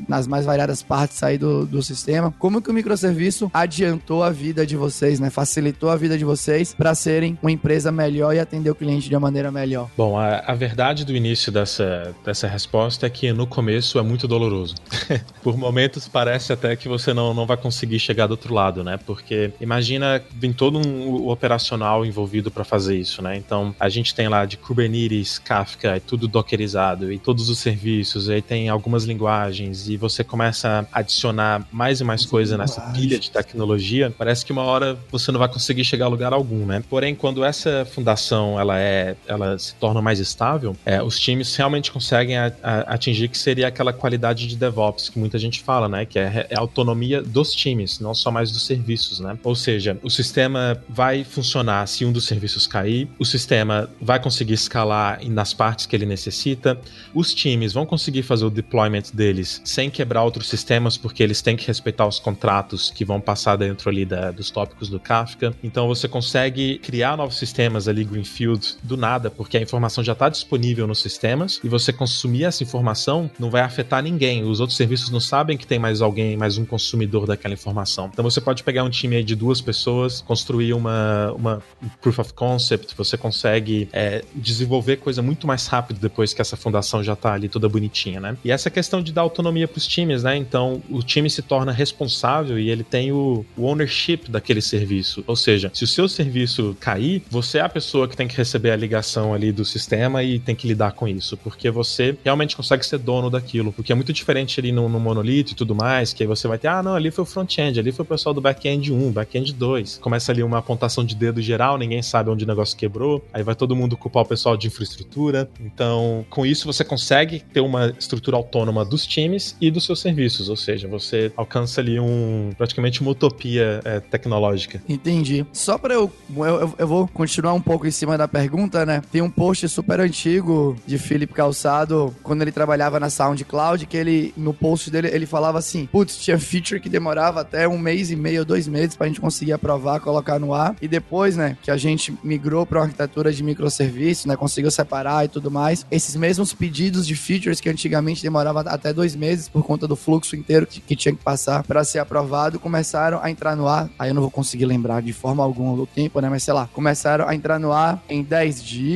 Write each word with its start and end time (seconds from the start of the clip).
Nas 0.06 0.26
mais 0.26 0.44
variadas 0.44 0.82
partes 0.82 1.22
aí 1.22 1.38
do, 1.38 1.64
do 1.64 1.82
sistema. 1.82 2.34
Como 2.38 2.60
que 2.60 2.70
o 2.70 2.74
microserviço 2.74 3.50
adiantou 3.54 4.22
a 4.22 4.30
vida 4.30 4.66
de 4.66 4.76
vocês, 4.76 5.18
né? 5.18 5.30
Facilitou 5.30 5.88
a 5.88 5.96
vida 5.96 6.18
de 6.18 6.24
vocês 6.24 6.74
para 6.74 6.94
serem 6.94 7.38
uma 7.40 7.50
empresa 7.50 7.90
melhor 7.90 8.34
e 8.34 8.38
atender 8.38 8.70
o 8.70 8.74
cliente 8.74 9.08
de 9.08 9.14
uma 9.14 9.20
maneira 9.20 9.50
melhor? 9.54 9.88
Bom, 9.96 10.18
a, 10.18 10.38
a 10.46 10.54
verdade 10.54 11.04
do 11.04 11.14
início 11.16 11.50
dessa, 11.50 12.14
dessa 12.24 12.46
resposta 12.46 13.06
é 13.06 13.10
que 13.10 13.32
no 13.32 13.46
começo 13.46 13.98
é 13.98 14.02
muito 14.02 14.26
doloroso. 14.26 14.74
Por 15.42 15.56
momentos 15.56 16.08
parece 16.08 16.52
até 16.52 16.74
que 16.76 16.88
você 16.88 17.14
não, 17.14 17.32
não 17.32 17.46
vai 17.46 17.56
conseguir 17.56 17.98
chegar 17.98 18.26
do 18.26 18.32
outro 18.32 18.52
lado, 18.52 18.82
né? 18.82 18.98
Porque 19.06 19.52
imagina, 19.60 20.22
vem 20.32 20.52
todo 20.52 20.78
um 20.78 21.28
operacional 21.28 22.04
envolvido 22.04 22.50
para 22.50 22.64
fazer 22.64 22.96
isso, 22.96 23.22
né? 23.22 23.36
Então 23.36 23.74
a 23.78 23.88
gente 23.88 24.14
tem 24.14 24.28
lá 24.28 24.44
de 24.44 24.56
Kubernetes, 24.56 25.38
Kafka, 25.38 25.96
é 25.96 26.00
tudo 26.00 26.26
dockerizado 26.26 27.12
e 27.12 27.18
todos 27.18 27.48
os 27.48 27.58
serviços, 27.58 28.28
aí 28.28 28.42
tem 28.42 28.68
algumas 28.68 29.04
linguagens 29.04 29.88
e 29.88 29.96
você 29.96 30.24
começa 30.24 30.86
a 30.92 30.98
adicionar 31.00 31.66
mais 31.70 32.00
e 32.00 32.04
mais 32.04 32.26
coisa 32.26 32.58
nessa 32.58 32.80
pilha 32.92 33.18
de 33.18 33.30
tecnologia. 33.30 34.12
Parece 34.16 34.44
que 34.44 34.52
uma 34.52 34.62
hora 34.62 34.98
você 35.10 35.30
não 35.30 35.38
vai 35.38 35.48
conseguir 35.48 35.84
chegar 35.84 36.06
a 36.06 36.08
lugar 36.08 36.32
algum, 36.32 36.66
né? 36.66 36.82
Porém, 36.88 37.14
quando 37.14 37.44
essa 37.44 37.84
fundação 37.84 38.58
ela 38.58 38.78
é, 38.78 39.14
ela 39.26 39.43
se 39.58 39.74
torna 39.74 40.00
mais 40.00 40.18
estável, 40.18 40.76
é, 40.84 41.02
os 41.02 41.18
times 41.18 41.54
realmente 41.56 41.90
conseguem 41.90 42.36
a, 42.36 42.52
a, 42.62 42.80
atingir 42.94 43.28
que 43.28 43.38
seria 43.38 43.68
aquela 43.68 43.92
qualidade 43.92 44.46
de 44.46 44.56
DevOps 44.56 45.08
que 45.08 45.18
muita 45.18 45.38
gente 45.38 45.62
fala, 45.62 45.88
né? 45.88 46.04
Que 46.04 46.18
é, 46.18 46.46
é 46.50 46.56
a 46.56 46.60
autonomia 46.60 47.22
dos 47.22 47.52
times, 47.52 48.00
não 48.00 48.14
só 48.14 48.30
mais 48.30 48.50
dos 48.50 48.66
serviços, 48.66 49.20
né? 49.20 49.38
Ou 49.42 49.54
seja, 49.54 49.98
o 50.02 50.10
sistema 50.10 50.78
vai 50.88 51.24
funcionar 51.24 51.86
se 51.86 52.04
um 52.04 52.12
dos 52.12 52.24
serviços 52.24 52.66
cair, 52.66 53.08
o 53.18 53.24
sistema 53.24 53.90
vai 54.00 54.20
conseguir 54.20 54.54
escalar 54.54 55.20
nas 55.28 55.52
partes 55.52 55.86
que 55.86 55.94
ele 55.94 56.06
necessita, 56.06 56.78
os 57.14 57.34
times 57.34 57.72
vão 57.72 57.86
conseguir 57.86 58.22
fazer 58.22 58.44
o 58.44 58.50
deployment 58.50 59.04
deles 59.12 59.60
sem 59.64 59.90
quebrar 59.90 60.22
outros 60.22 60.48
sistemas, 60.48 60.96
porque 60.96 61.22
eles 61.22 61.40
têm 61.42 61.56
que 61.56 61.66
respeitar 61.66 62.06
os 62.06 62.18
contratos 62.18 62.90
que 62.90 63.04
vão 63.04 63.20
passar 63.20 63.56
dentro 63.56 63.88
ali 63.88 64.04
da, 64.04 64.30
dos 64.30 64.50
tópicos 64.50 64.88
do 64.88 64.98
Kafka. 65.00 65.54
Então 65.62 65.86
você 65.86 66.08
consegue 66.08 66.78
criar 66.78 67.16
novos 67.16 67.36
sistemas 67.36 67.88
ali, 67.88 68.04
Greenfield, 68.04 68.76
do 68.82 68.96
nada, 68.96 69.30
porque 69.36 69.56
a 69.56 69.60
informação 69.60 70.02
já 70.02 70.12
está 70.12 70.28
disponível 70.28 70.86
nos 70.86 71.00
sistemas 71.00 71.60
e 71.62 71.68
você 71.68 71.92
consumir 71.92 72.44
essa 72.44 72.62
informação 72.62 73.30
não 73.38 73.50
vai 73.50 73.62
afetar 73.62 74.02
ninguém. 74.02 74.44
Os 74.44 74.60
outros 74.60 74.76
serviços 74.76 75.10
não 75.10 75.20
sabem 75.20 75.56
que 75.56 75.66
tem 75.66 75.78
mais 75.78 76.00
alguém, 76.00 76.36
mais 76.36 76.58
um 76.58 76.64
consumidor 76.64 77.26
daquela 77.26 77.54
informação. 77.54 78.10
Então 78.12 78.22
você 78.22 78.40
pode 78.40 78.62
pegar 78.62 78.84
um 78.84 78.90
time 78.90 79.22
de 79.22 79.34
duas 79.34 79.60
pessoas, 79.60 80.20
construir 80.20 80.72
uma, 80.72 81.32
uma 81.32 81.62
proof 82.00 82.18
of 82.18 82.32
concept, 82.32 82.94
você 82.96 83.16
consegue 83.16 83.88
é, 83.92 84.24
desenvolver 84.34 84.96
coisa 84.96 85.22
muito 85.22 85.46
mais 85.46 85.66
rápido 85.66 85.98
depois 86.00 86.32
que 86.32 86.40
essa 86.40 86.56
fundação 86.56 87.02
já 87.02 87.14
está 87.14 87.32
ali 87.32 87.48
toda 87.48 87.68
bonitinha, 87.68 88.20
né? 88.20 88.36
E 88.44 88.50
essa 88.50 88.70
questão 88.70 89.02
de 89.02 89.12
dar 89.12 89.22
autonomia 89.22 89.68
para 89.68 89.78
os 89.78 89.86
times, 89.86 90.22
né? 90.22 90.36
Então 90.36 90.82
o 90.90 91.02
time 91.02 91.28
se 91.28 91.42
torna 91.42 91.72
responsável 91.72 92.58
e 92.58 92.70
ele 92.70 92.84
tem 92.84 93.12
o, 93.12 93.44
o 93.56 93.64
ownership 93.64 94.28
daquele 94.28 94.60
serviço. 94.60 95.24
Ou 95.26 95.36
seja, 95.36 95.70
se 95.74 95.84
o 95.84 95.86
seu 95.86 96.08
serviço 96.08 96.76
cair, 96.80 97.22
você 97.30 97.58
é 97.58 97.62
a 97.62 97.68
pessoa 97.68 98.08
que 98.08 98.16
tem 98.16 98.28
que 98.28 98.36
receber 98.36 98.70
a 98.70 98.76
ligação 98.76 99.23
ali 99.32 99.52
do 99.52 99.64
sistema 99.64 100.22
e 100.22 100.38
tem 100.38 100.54
que 100.54 100.66
lidar 100.66 100.92
com 100.92 101.06
isso, 101.06 101.36
porque 101.36 101.70
você 101.70 102.16
realmente 102.24 102.56
consegue 102.56 102.84
ser 102.84 102.98
dono 102.98 103.30
daquilo, 103.30 103.72
porque 103.72 103.92
é 103.92 103.94
muito 103.94 104.12
diferente 104.12 104.60
ali 104.60 104.72
no, 104.72 104.88
no 104.88 105.00
monolito 105.00 105.52
e 105.52 105.54
tudo 105.54 105.74
mais, 105.74 106.12
que 106.12 106.22
aí 106.22 106.26
você 106.26 106.48
vai 106.48 106.58
ter, 106.58 106.68
ah, 106.68 106.82
não, 106.82 106.94
ali 106.94 107.10
foi 107.10 107.22
o 107.22 107.26
front-end, 107.26 107.78
ali 107.78 107.92
foi 107.92 108.04
o 108.04 108.08
pessoal 108.08 108.34
do 108.34 108.40
back-end 108.40 108.92
1, 108.92 109.12
back-end 109.12 109.52
2. 109.52 109.98
Começa 109.98 110.32
ali 110.32 110.42
uma 110.42 110.58
apontação 110.58 111.04
de 111.04 111.14
dedo 111.14 111.40
geral, 111.40 111.78
ninguém 111.78 112.02
sabe 112.02 112.30
onde 112.30 112.44
o 112.44 112.46
negócio 112.46 112.76
quebrou, 112.76 113.24
aí 113.32 113.42
vai 113.42 113.54
todo 113.54 113.76
mundo 113.76 113.96
culpar 113.96 114.22
o 114.22 114.26
pessoal 114.26 114.56
de 114.56 114.66
infraestrutura. 114.66 115.48
Então, 115.60 116.24
com 116.28 116.44
isso 116.44 116.66
você 116.66 116.84
consegue 116.84 117.40
ter 117.52 117.60
uma 117.60 117.94
estrutura 117.98 118.36
autônoma 118.36 118.84
dos 118.84 119.06
times 119.06 119.56
e 119.60 119.70
dos 119.70 119.84
seus 119.84 120.00
serviços, 120.00 120.48
ou 120.48 120.56
seja, 120.56 120.88
você 120.88 121.32
alcança 121.36 121.80
ali 121.80 121.98
um 122.00 122.50
praticamente 122.56 123.00
uma 123.00 123.10
utopia 123.10 123.80
é, 123.84 124.00
tecnológica. 124.00 124.82
Entendi. 124.88 125.46
Só 125.52 125.78
para 125.78 125.94
eu, 125.94 126.10
eu, 126.36 126.74
eu 126.78 126.86
vou 126.86 127.06
continuar 127.08 127.52
um 127.52 127.60
pouco 127.60 127.86
em 127.86 127.90
cima 127.90 128.18
da 128.18 128.26
pergunta, 128.26 128.84
né? 128.84 129.02
Tem 129.14 129.22
um 129.22 129.30
post 129.30 129.68
super 129.68 130.00
antigo 130.00 130.76
de 130.84 130.98
Felipe 130.98 131.32
Calçado 131.32 132.12
quando 132.20 132.42
ele 132.42 132.50
trabalhava 132.50 132.98
na 132.98 133.08
SoundCloud 133.08 133.86
que 133.86 133.96
ele 133.96 134.34
no 134.36 134.52
post 134.52 134.90
dele 134.90 135.06
ele 135.06 135.24
falava 135.24 135.56
assim, 135.56 135.86
putz, 135.86 136.16
tinha 136.16 136.36
feature 136.36 136.80
que 136.80 136.88
demorava 136.88 137.42
até 137.42 137.68
um 137.68 137.78
mês 137.78 138.10
e 138.10 138.16
meio, 138.16 138.44
dois 138.44 138.66
meses 138.66 138.96
pra 138.96 139.06
gente 139.06 139.20
conseguir 139.20 139.52
aprovar, 139.52 140.00
colocar 140.00 140.40
no 140.40 140.52
ar 140.52 140.74
e 140.82 140.88
depois, 140.88 141.36
né, 141.36 141.56
que 141.62 141.70
a 141.70 141.76
gente 141.76 142.12
migrou 142.24 142.66
para 142.66 142.80
uma 142.80 142.86
arquitetura 142.86 143.32
de 143.32 143.40
microserviços, 143.44 144.26
né, 144.26 144.34
conseguiu 144.34 144.72
separar 144.72 145.24
e 145.24 145.28
tudo 145.28 145.48
mais. 145.48 145.86
Esses 145.92 146.16
mesmos 146.16 146.52
pedidos 146.52 147.06
de 147.06 147.14
features 147.14 147.60
que 147.60 147.70
antigamente 147.70 148.20
demorava 148.20 148.62
até 148.62 148.92
dois 148.92 149.14
meses 149.14 149.48
por 149.48 149.62
conta 149.62 149.86
do 149.86 149.94
fluxo 149.94 150.34
inteiro 150.34 150.66
que, 150.66 150.80
que 150.80 150.96
tinha 150.96 151.14
que 151.14 151.22
passar 151.22 151.62
para 151.62 151.84
ser 151.84 152.00
aprovado, 152.00 152.58
começaram 152.58 153.20
a 153.22 153.30
entrar 153.30 153.54
no 153.54 153.68
ar. 153.68 153.88
Aí 153.96 154.10
eu 154.10 154.14
não 154.14 154.22
vou 154.22 154.30
conseguir 154.32 154.66
lembrar 154.66 155.02
de 155.02 155.12
forma 155.12 155.44
alguma 155.44 155.76
do 155.76 155.86
tempo, 155.86 156.18
né? 156.18 156.28
Mas 156.28 156.42
sei 156.42 156.52
lá, 156.52 156.68
começaram 156.72 157.28
a 157.28 157.32
entrar 157.32 157.60
no 157.60 157.72
ar 157.72 158.02
em 158.08 158.20
10 158.20 158.60
dias 158.60 158.93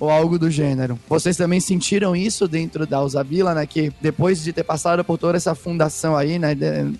ou 0.00 0.10
algo 0.10 0.38
do 0.38 0.50
gênero. 0.50 0.98
Vocês 1.08 1.36
também 1.36 1.60
sentiram 1.60 2.14
isso 2.14 2.46
dentro 2.48 2.86
da 2.86 3.02
Usabila, 3.02 3.54
né? 3.54 3.66
Que 3.66 3.92
depois 4.00 4.42
de 4.42 4.52
ter 4.52 4.64
passado 4.64 5.04
por 5.04 5.18
toda 5.18 5.36
essa 5.36 5.54
fundação 5.54 6.16
aí, 6.16 6.38
né? 6.38 6.56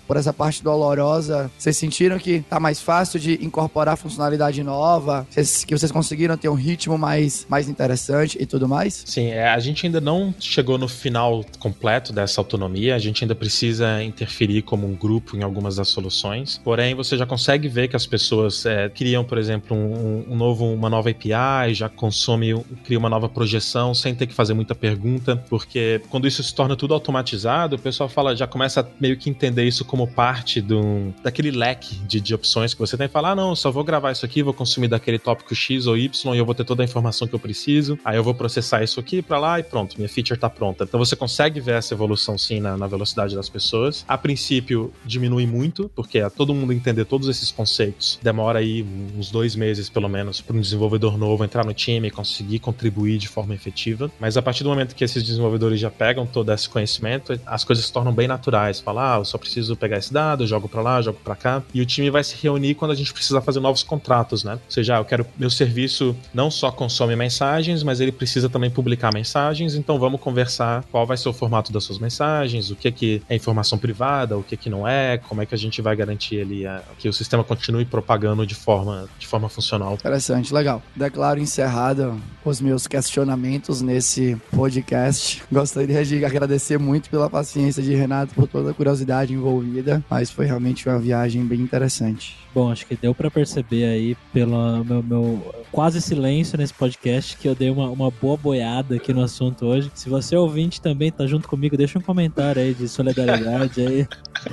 Por 0.07 0.17
essa 0.17 0.33
parte 0.33 0.63
dolorosa, 0.63 1.49
vocês 1.57 1.77
sentiram 1.77 2.17
que 2.17 2.41
tá 2.41 2.59
mais 2.59 2.81
fácil 2.81 3.19
de 3.19 3.33
incorporar 3.43 3.97
funcionalidade 3.97 4.63
nova? 4.63 5.27
Que 5.65 5.77
vocês 5.77 5.91
conseguiram 5.91 6.37
ter 6.37 6.49
um 6.49 6.55
ritmo 6.55 6.97
mais, 6.97 7.45
mais 7.49 7.69
interessante 7.69 8.37
e 8.39 8.45
tudo 8.45 8.67
mais? 8.67 9.03
Sim, 9.05 9.27
é, 9.27 9.49
a 9.49 9.59
gente 9.59 9.85
ainda 9.85 10.01
não 10.01 10.33
chegou 10.39 10.77
no 10.77 10.87
final 10.87 11.43
completo 11.59 12.11
dessa 12.13 12.41
autonomia, 12.41 12.95
a 12.95 12.99
gente 12.99 13.23
ainda 13.23 13.35
precisa 13.35 14.03
interferir 14.03 14.61
como 14.61 14.87
um 14.87 14.95
grupo 14.95 15.37
em 15.37 15.43
algumas 15.43 15.75
das 15.75 15.89
soluções. 15.89 16.59
Porém, 16.63 16.95
você 16.95 17.17
já 17.17 17.25
consegue 17.25 17.67
ver 17.67 17.87
que 17.87 17.95
as 17.95 18.05
pessoas 18.05 18.65
é, 18.65 18.89
criam, 18.89 19.23
por 19.23 19.37
exemplo, 19.37 19.75
um, 19.75 20.25
um, 20.29 20.35
novo, 20.35 20.65
uma 20.65 20.89
nova 20.89 21.09
API, 21.09 21.73
já 21.73 21.89
consome, 22.37 22.65
cria 22.83 22.97
uma 22.97 23.09
nova 23.09 23.27
projeção 23.27 23.93
sem 23.93 24.13
ter 24.13 24.27
que 24.27 24.33
fazer 24.33 24.53
muita 24.53 24.75
pergunta, 24.75 25.35
porque 25.49 26.01
quando 26.09 26.27
isso 26.27 26.43
se 26.43 26.53
torna 26.53 26.75
tudo 26.75 26.93
automatizado, 26.93 27.75
o 27.75 27.79
pessoal 27.79 28.07
fala, 28.07 28.35
já 28.35 28.47
começa 28.47 28.81
a 28.81 28.85
meio 28.99 29.17
que 29.17 29.29
entender 29.29 29.65
isso 29.65 29.83
como 29.83 30.07
parte 30.07 30.61
do, 30.61 31.13
daquele 31.23 31.51
leque 31.51 31.95
de, 31.95 32.21
de 32.21 32.35
opções 32.35 32.73
que 32.73 32.79
você 32.79 32.95
tem. 32.95 33.07
Falar, 33.07 33.31
ah, 33.31 33.35
não, 33.35 33.55
só 33.55 33.71
vou 33.71 33.83
gravar 33.83 34.11
isso 34.11 34.25
aqui, 34.25 34.43
vou 34.43 34.53
consumir 34.53 34.87
daquele 34.87 35.19
tópico 35.19 35.53
X 35.55 35.87
ou 35.87 35.97
Y 35.97 36.35
e 36.35 36.37
eu 36.37 36.45
vou 36.45 36.55
ter 36.55 36.63
toda 36.63 36.83
a 36.83 36.85
informação 36.85 37.27
que 37.27 37.33
eu 37.33 37.39
preciso. 37.39 37.97
Aí 38.05 38.15
eu 38.15 38.23
vou 38.23 38.33
processar 38.33 38.83
isso 38.83 38.99
aqui 38.99 39.21
para 39.21 39.39
lá 39.39 39.59
e 39.59 39.63
pronto, 39.63 39.97
minha 39.97 40.09
feature 40.09 40.39
tá 40.39 40.49
pronta. 40.49 40.83
Então 40.83 40.99
você 40.99 41.15
consegue 41.15 41.59
ver 41.59 41.75
essa 41.75 41.93
evolução 41.93 42.37
sim 42.37 42.59
na, 42.59 42.77
na 42.77 42.87
velocidade 42.87 43.35
das 43.35 43.49
pessoas. 43.49 44.05
A 44.07 44.17
princípio, 44.17 44.93
diminui 45.05 45.45
muito, 45.45 45.89
porque 45.95 46.19
a 46.19 46.29
todo 46.29 46.53
mundo 46.53 46.71
entender 46.71 47.05
todos 47.05 47.27
esses 47.27 47.51
conceitos 47.51 48.19
demora 48.21 48.59
aí 48.59 48.85
uns 49.17 49.31
dois 49.31 49.55
meses 49.55 49.89
pelo 49.89 50.07
menos 50.07 50.41
para 50.41 50.55
um 50.55 50.61
desenvolvedor 50.61 51.17
novo 51.17 51.43
entrar 51.43 51.65
no 51.65 51.73
time 51.73 52.07
e 52.07 52.11
conseguir 52.27 52.59
contribuir 52.59 53.17
de 53.17 53.27
forma 53.27 53.55
efetiva. 53.55 54.11
Mas 54.19 54.35
a 54.37 54.41
partir 54.41 54.63
do 54.63 54.69
momento 54.69 54.95
que 54.95 55.03
esses 55.03 55.23
desenvolvedores 55.23 55.79
já 55.79 55.89
pegam 55.89 56.25
todo 56.25 56.51
esse 56.51 56.67
conhecimento, 56.67 57.39
as 57.45 57.63
coisas 57.63 57.85
se 57.85 57.93
tornam 57.93 58.13
bem 58.13 58.27
naturais. 58.27 58.79
Falar, 58.79 59.15
ah, 59.15 59.19
eu 59.19 59.25
só 59.25 59.37
preciso 59.37 59.75
pegar 59.75 59.97
esse 59.97 60.11
dado, 60.11 60.45
jogo 60.45 60.67
para 60.67 60.81
lá, 60.81 61.01
jogo 61.01 61.19
para 61.23 61.35
cá. 61.35 61.63
E 61.73 61.81
o 61.81 61.85
time 61.85 62.09
vai 62.09 62.23
se 62.23 62.35
reunir 62.41 62.75
quando 62.75 62.91
a 62.91 62.95
gente 62.95 63.13
precisar 63.13 63.41
fazer 63.41 63.59
novos 63.59 63.83
contratos, 63.83 64.43
né? 64.43 64.53
Ou 64.53 64.71
seja, 64.71 64.97
ah, 64.97 64.99
eu 64.99 65.05
quero 65.05 65.25
meu 65.37 65.49
serviço 65.49 66.15
não 66.33 66.51
só 66.51 66.71
consome 66.71 67.15
mensagens, 67.15 67.83
mas 67.83 67.99
ele 67.99 68.11
precisa 68.11 68.49
também 68.49 68.69
publicar 68.69 69.13
mensagens. 69.13 69.75
Então 69.75 69.97
vamos 69.97 70.19
conversar 70.19 70.83
qual 70.91 71.05
vai 71.05 71.15
ser 71.15 71.29
o 71.29 71.33
formato 71.33 71.71
das 71.71 71.83
suas 71.83 71.99
mensagens, 71.99 72.69
o 72.69 72.75
que 72.75 72.87
é 72.87 72.91
que 72.91 73.21
é 73.29 73.35
informação 73.35 73.77
privada, 73.77 74.37
o 74.37 74.43
que 74.43 74.55
é 74.55 74.57
que 74.57 74.69
não 74.69 74.87
é, 74.87 75.17
como 75.17 75.41
é 75.41 75.45
que 75.45 75.55
a 75.55 75.57
gente 75.57 75.81
vai 75.81 75.95
garantir 75.95 76.41
ali 76.41 76.65
a, 76.65 76.81
que 76.97 77.07
o 77.07 77.13
sistema 77.13 77.43
continue 77.43 77.85
propagando 77.85 78.45
de 78.45 78.55
forma, 78.55 79.07
de 79.17 79.27
forma 79.27 79.47
funcional. 79.47 79.93
Interessante, 79.93 80.53
legal. 80.53 80.81
Declaro 80.95 81.39
encerrado 81.39 82.16
os 82.43 82.61
meus 82.61 82.87
questionamentos 82.87 83.81
nesse 83.81 84.37
podcast. 84.55 85.43
Gostaria 85.51 86.03
de 86.03 86.23
agradecer 86.23 86.77
muito 86.77 87.09
pela 87.09 87.29
paciência 87.29 87.83
de 87.83 87.93
Renato, 87.95 88.33
por 88.33 88.47
toda 88.47 88.71
a 88.71 88.73
curiosidade 88.73 89.33
envolvida, 89.33 90.03
mas 90.09 90.31
foi 90.31 90.45
realmente 90.45 90.87
uma 90.87 90.99
viagem 90.99 91.45
bem 91.45 91.61
interessante. 91.61 92.46
Bom, 92.57 92.71
acho 92.71 92.87
que 92.87 92.95
deu 92.95 93.13
para 93.13 93.29
perceber 93.29 93.85
aí 93.85 94.17
pelo 94.33 94.83
meu, 94.83 95.03
meu, 95.03 95.55
quase 95.71 96.01
silêncio 96.01 96.57
nesse 96.57 96.73
podcast 96.73 97.37
que 97.37 97.47
eu 97.47 97.53
dei 97.53 97.69
uma, 97.69 97.87
uma 97.87 98.09
boa 98.09 98.35
boiada 98.35 98.95
aqui 98.95 99.13
no 99.13 99.21
assunto 99.21 99.63
hoje. 99.63 99.91
Se 99.93 100.09
você 100.09 100.35
ouvinte 100.35 100.81
também 100.81 101.11
tá 101.11 101.27
junto 101.27 101.47
comigo, 101.47 101.77
deixa 101.77 101.99
um 101.99 102.01
comentário 102.01 102.59
aí 102.59 102.73
de 102.73 102.87
solidariedade 102.87 103.79
aí 103.79 104.07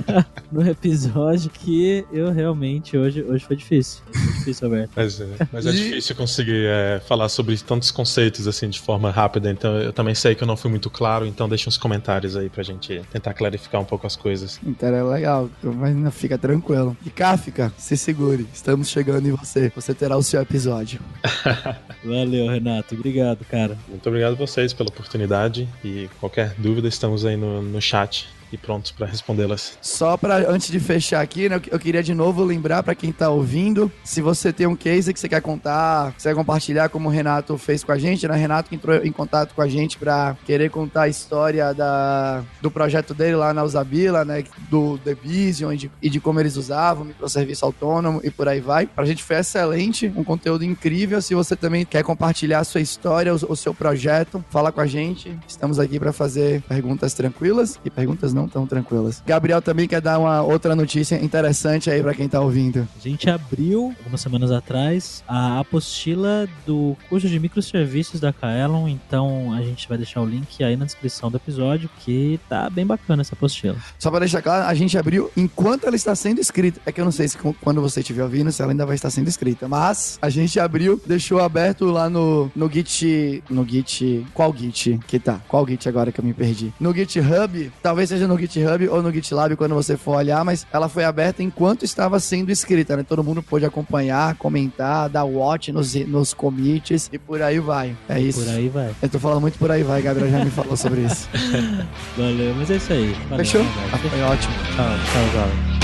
no 0.53 0.69
episódio 0.69 1.49
que 1.49 2.05
eu 2.13 2.31
realmente 2.31 2.95
hoje, 2.95 3.23
hoje 3.23 3.43
foi 3.43 3.57
difícil. 3.57 4.03
Foi 4.13 4.33
difícil, 4.35 4.67
Alberto. 4.67 4.93
Mas 4.95 5.21
é, 5.23 5.49
mas 5.51 5.67
é 5.67 5.73
difícil 5.73 6.15
conseguir 6.15 6.67
é, 6.67 7.01
falar 7.09 7.31
sobre 7.31 7.57
tantos 7.57 7.91
conceitos 7.91 8.47
assim 8.47 8.69
de 8.69 8.81
forma 8.81 9.11
rápida, 9.11 9.51
então 9.51 9.79
eu 9.79 9.95
também 9.95 10.15
sei 10.15 10.35
que 10.35 10.43
eu 10.43 10.47
não 10.47 10.59
fui 10.59 10.71
muito 10.71 10.91
claro, 10.91 11.25
então 11.25 11.49
deixa 11.49 11.71
uns 11.71 11.79
comentários 11.79 12.37
aí 12.37 12.51
pra 12.51 12.63
gente 12.63 13.01
tentar 13.11 13.33
clarificar 13.33 13.81
um 13.81 13.85
pouco 13.87 14.07
as 14.07 14.15
coisas. 14.15 14.61
Então 14.63 14.91
é 14.91 15.03
legal, 15.03 15.49
mas 15.63 15.97
não 15.97 16.11
fica 16.11 16.37
tranquilo. 16.37 16.95
E 17.07 17.09
Kafka, 17.09 17.73
se 17.79 17.94
segure, 17.97 18.47
estamos 18.53 18.89
chegando 18.89 19.29
em 19.29 19.33
você. 19.33 19.71
Você 19.75 19.95
terá 19.95 20.17
o 20.17 20.23
seu 20.23 20.41
episódio. 20.41 21.01
Valeu, 22.05 22.49
Renato. 22.49 22.95
Obrigado, 22.95 23.45
cara. 23.45 23.77
Muito 23.89 24.07
obrigado 24.09 24.33
a 24.33 24.37
vocês 24.37 24.73
pela 24.73 24.89
oportunidade 24.89 25.69
e 25.85 26.09
qualquer 26.21 26.55
dúvida 26.59 26.89
estamos 26.89 27.25
aí 27.25 27.37
no, 27.37 27.63
no 27.63 27.81
chat 27.81 28.29
e 28.53 28.57
prontos 28.57 28.91
para 28.91 29.07
respondê-las. 29.07 29.79
Só 29.81 30.17
para 30.17 30.51
antes 30.51 30.71
de 30.71 30.81
fechar 30.81 31.21
aqui, 31.21 31.49
né, 31.49 31.61
eu 31.71 31.79
queria 31.79 32.03
de 32.03 32.15
novo 32.15 32.45
lembrar 32.45 32.83
para 32.83 32.95
quem 32.95 33.13
tá 33.13 33.29
ouvindo, 33.31 33.91
se 34.03 34.21
você 34.21 34.53
tem 34.53 34.67
um 34.67 34.77
case 34.77 35.13
que 35.13 35.21
você 35.21 35.29
quer 35.29 35.41
contar, 35.41 36.13
que 36.13 36.23
você 36.23 36.29
quer 36.29 36.35
compartilhar 36.35 36.89
como 36.89 37.09
o 37.09 37.13
Renato 37.13 37.57
fez 37.57 37.83
com 37.83 37.93
a 37.93 37.99
gente, 37.99 38.27
né? 38.29 38.35
Renato 38.37 38.69
que 38.69 38.75
entrou 38.75 38.97
em 38.97 39.13
contato 39.13 39.55
com 39.55 39.63
a 39.63 39.69
gente 39.69 39.97
para 39.97 40.37
querer 40.45 40.71
contar 40.71 41.03
a 41.03 41.09
história 41.09 41.73
da, 41.73 42.43
do 42.61 42.71
projeto 42.71 43.15
dele 43.15 43.37
lá 43.37 43.55
na 43.55 43.63
Usabila, 43.63 44.25
né, 44.25 44.45
do 44.69 44.99
The 44.99 45.15
Vision 45.15 45.73
e 45.73 45.77
de, 45.77 45.91
e 46.03 46.11
de 46.11 46.21
como 46.21 46.41
eles 46.41 46.57
usavam 46.57 47.05
microserviço 47.05 47.65
autônomo 47.65 48.21
e 48.23 48.31
por 48.31 48.49
aí 48.49 48.61
vai. 48.61 48.87
Pra 48.87 49.05
gente 49.05 49.23
foi 49.23 49.37
excelente, 49.37 50.13
um 50.15 50.25
conteúdo 50.25 50.65
incrível. 50.65 51.23
Se 51.23 51.35
você 51.35 51.57
também 51.57 51.85
quer 51.85 52.03
compartilhar 52.03 52.61
a 52.61 52.65
sua 52.65 52.81
história, 52.81 53.33
o, 53.33 53.39
o 53.49 53.57
seu 53.57 53.73
projeto, 53.73 54.45
fala 54.51 54.71
com 54.71 54.81
a 54.81 54.87
gente. 54.87 55.37
Estamos 55.49 55.79
aqui 55.79 55.99
para 55.99 56.13
fazer 56.13 56.63
perguntas 56.63 57.15
tranquilas 57.15 57.79
e 57.85 57.91
perguntas 57.91 58.34
não 58.35 58.49
tão 58.49 58.67
tranquilas. 58.67 59.23
Gabriel 59.27 59.63
também 59.63 59.89
quer 59.89 60.01
dar 60.01 60.19
uma 60.19 60.43
outra 60.43 60.75
notícia 60.75 61.23
interessante 61.23 61.91
aí 61.91 62.03
para 62.03 62.15
quem 62.15 62.29
tá 62.29 62.41
ouvindo. 62.41 62.87
A 62.97 63.09
gente 63.09 63.31
abriu, 63.31 63.95
algumas 63.99 64.21
semanas 64.21 64.51
atrás, 64.51 65.23
a 65.27 65.61
apostila 65.61 66.49
do 66.67 66.97
curso 67.09 67.29
de 67.29 67.39
microserviços 67.39 68.21
da 68.21 68.33
Kaelon, 68.33 68.89
então 68.89 69.53
a 69.53 69.63
gente 69.63 69.89
vai 69.89 69.97
deixar 69.97 70.21
o 70.21 70.27
link 70.27 70.63
aí 70.63 70.77
na 70.77 70.85
descrição 70.85 71.31
do 71.31 71.37
episódio, 71.37 71.89
que 72.01 72.41
tá 72.49 72.69
bem 72.69 72.85
bacana 72.85 73.23
essa 73.23 73.35
apostila. 73.35 73.77
Só 73.99 74.11
para 74.11 74.21
deixar 74.21 74.43
claro, 74.43 74.67
a 74.67 74.75
gente 74.75 74.99
abriu 74.99 75.31
enquanto 75.37 75.87
ela 75.87 75.97
está 75.97 76.15
sendo 76.15 76.41
escrita. 76.41 76.81
É 76.85 76.93
que 76.93 77.01
eu 77.01 77.05
não 77.05 77.13
sei 77.13 77.29
se 77.29 77.39
quando 77.39 77.81
você 77.81 78.01
estiver 78.01 78.23
ouvindo, 78.23 78.51
se 78.51 78.61
ela 78.61 78.73
ainda 78.73 78.85
vai 78.85 78.97
estar 78.97 79.11
sendo 79.11 79.29
escrita, 79.29 79.69
mas 79.69 80.19
a 80.21 80.29
gente 80.29 80.59
abriu, 80.59 81.01
deixou 81.07 81.41
aberto 81.41 81.87
lá 81.87 82.11
no, 82.11 82.51
no 82.55 82.71
Git, 82.71 83.45
no 83.49 83.67
Git, 83.67 84.27
qual 84.35 84.55
Git 84.55 84.99
que 85.07 85.19
tá? 85.19 85.41
Qual 85.49 85.67
Git 85.67 85.89
agora 85.89 86.11
que 86.11 86.21
eu 86.21 86.25
me 86.25 86.35
perdi? 86.35 86.73
No 86.81 86.95
GitHub, 86.95 87.73
talvez 87.83 88.09
seja 88.09 88.24
no 88.27 88.39
GitHub 88.39 88.89
ou 88.89 89.03
no 89.03 89.13
GitLab 89.13 89.57
quando 89.57 89.75
você 89.75 89.97
for 89.97 90.17
olhar, 90.17 90.45
mas 90.45 90.67
ela 90.73 90.89
foi 90.89 91.05
aberta 91.05 91.43
enquanto 91.43 91.85
estava 91.85 92.19
sendo 92.21 92.51
escrita, 92.51 92.97
né? 92.97 93.03
Todo 93.03 93.25
mundo 93.25 93.43
pôde 93.43 93.65
acompanhar, 93.65 94.35
comentar, 94.37 95.09
dar 95.09 95.25
watch 95.25 95.73
nos, 95.73 95.95
nos 95.95 96.35
commits 96.35 97.09
e 97.13 97.19
por 97.19 97.43
aí 97.43 97.59
vai. 97.59 97.97
É 98.09 98.21
isso. 98.21 98.45
Por 98.45 98.49
aí 98.51 98.69
vai. 98.69 98.91
Eu 99.03 99.09
tô 99.09 99.19
falando 99.19 99.41
muito 99.41 99.59
por 99.59 99.71
aí 99.71 99.83
vai, 99.83 100.03
Gabriel 100.03 100.31
já 100.31 100.45
me 100.45 100.51
falou 100.51 100.77
sobre 100.77 101.03
isso. 101.03 101.29
Valeu, 102.17 102.55
mas 102.57 102.71
é 102.71 102.77
isso 102.77 102.93
aí. 102.93 103.17
Valeu, 103.29 103.45
Fechou? 103.45 103.63
Ah, 103.93 103.99
foi 103.99 104.23
ótimo. 104.23 104.55
Tchau, 104.75 104.87
tchau, 105.13 105.25
tchau. 105.33 105.84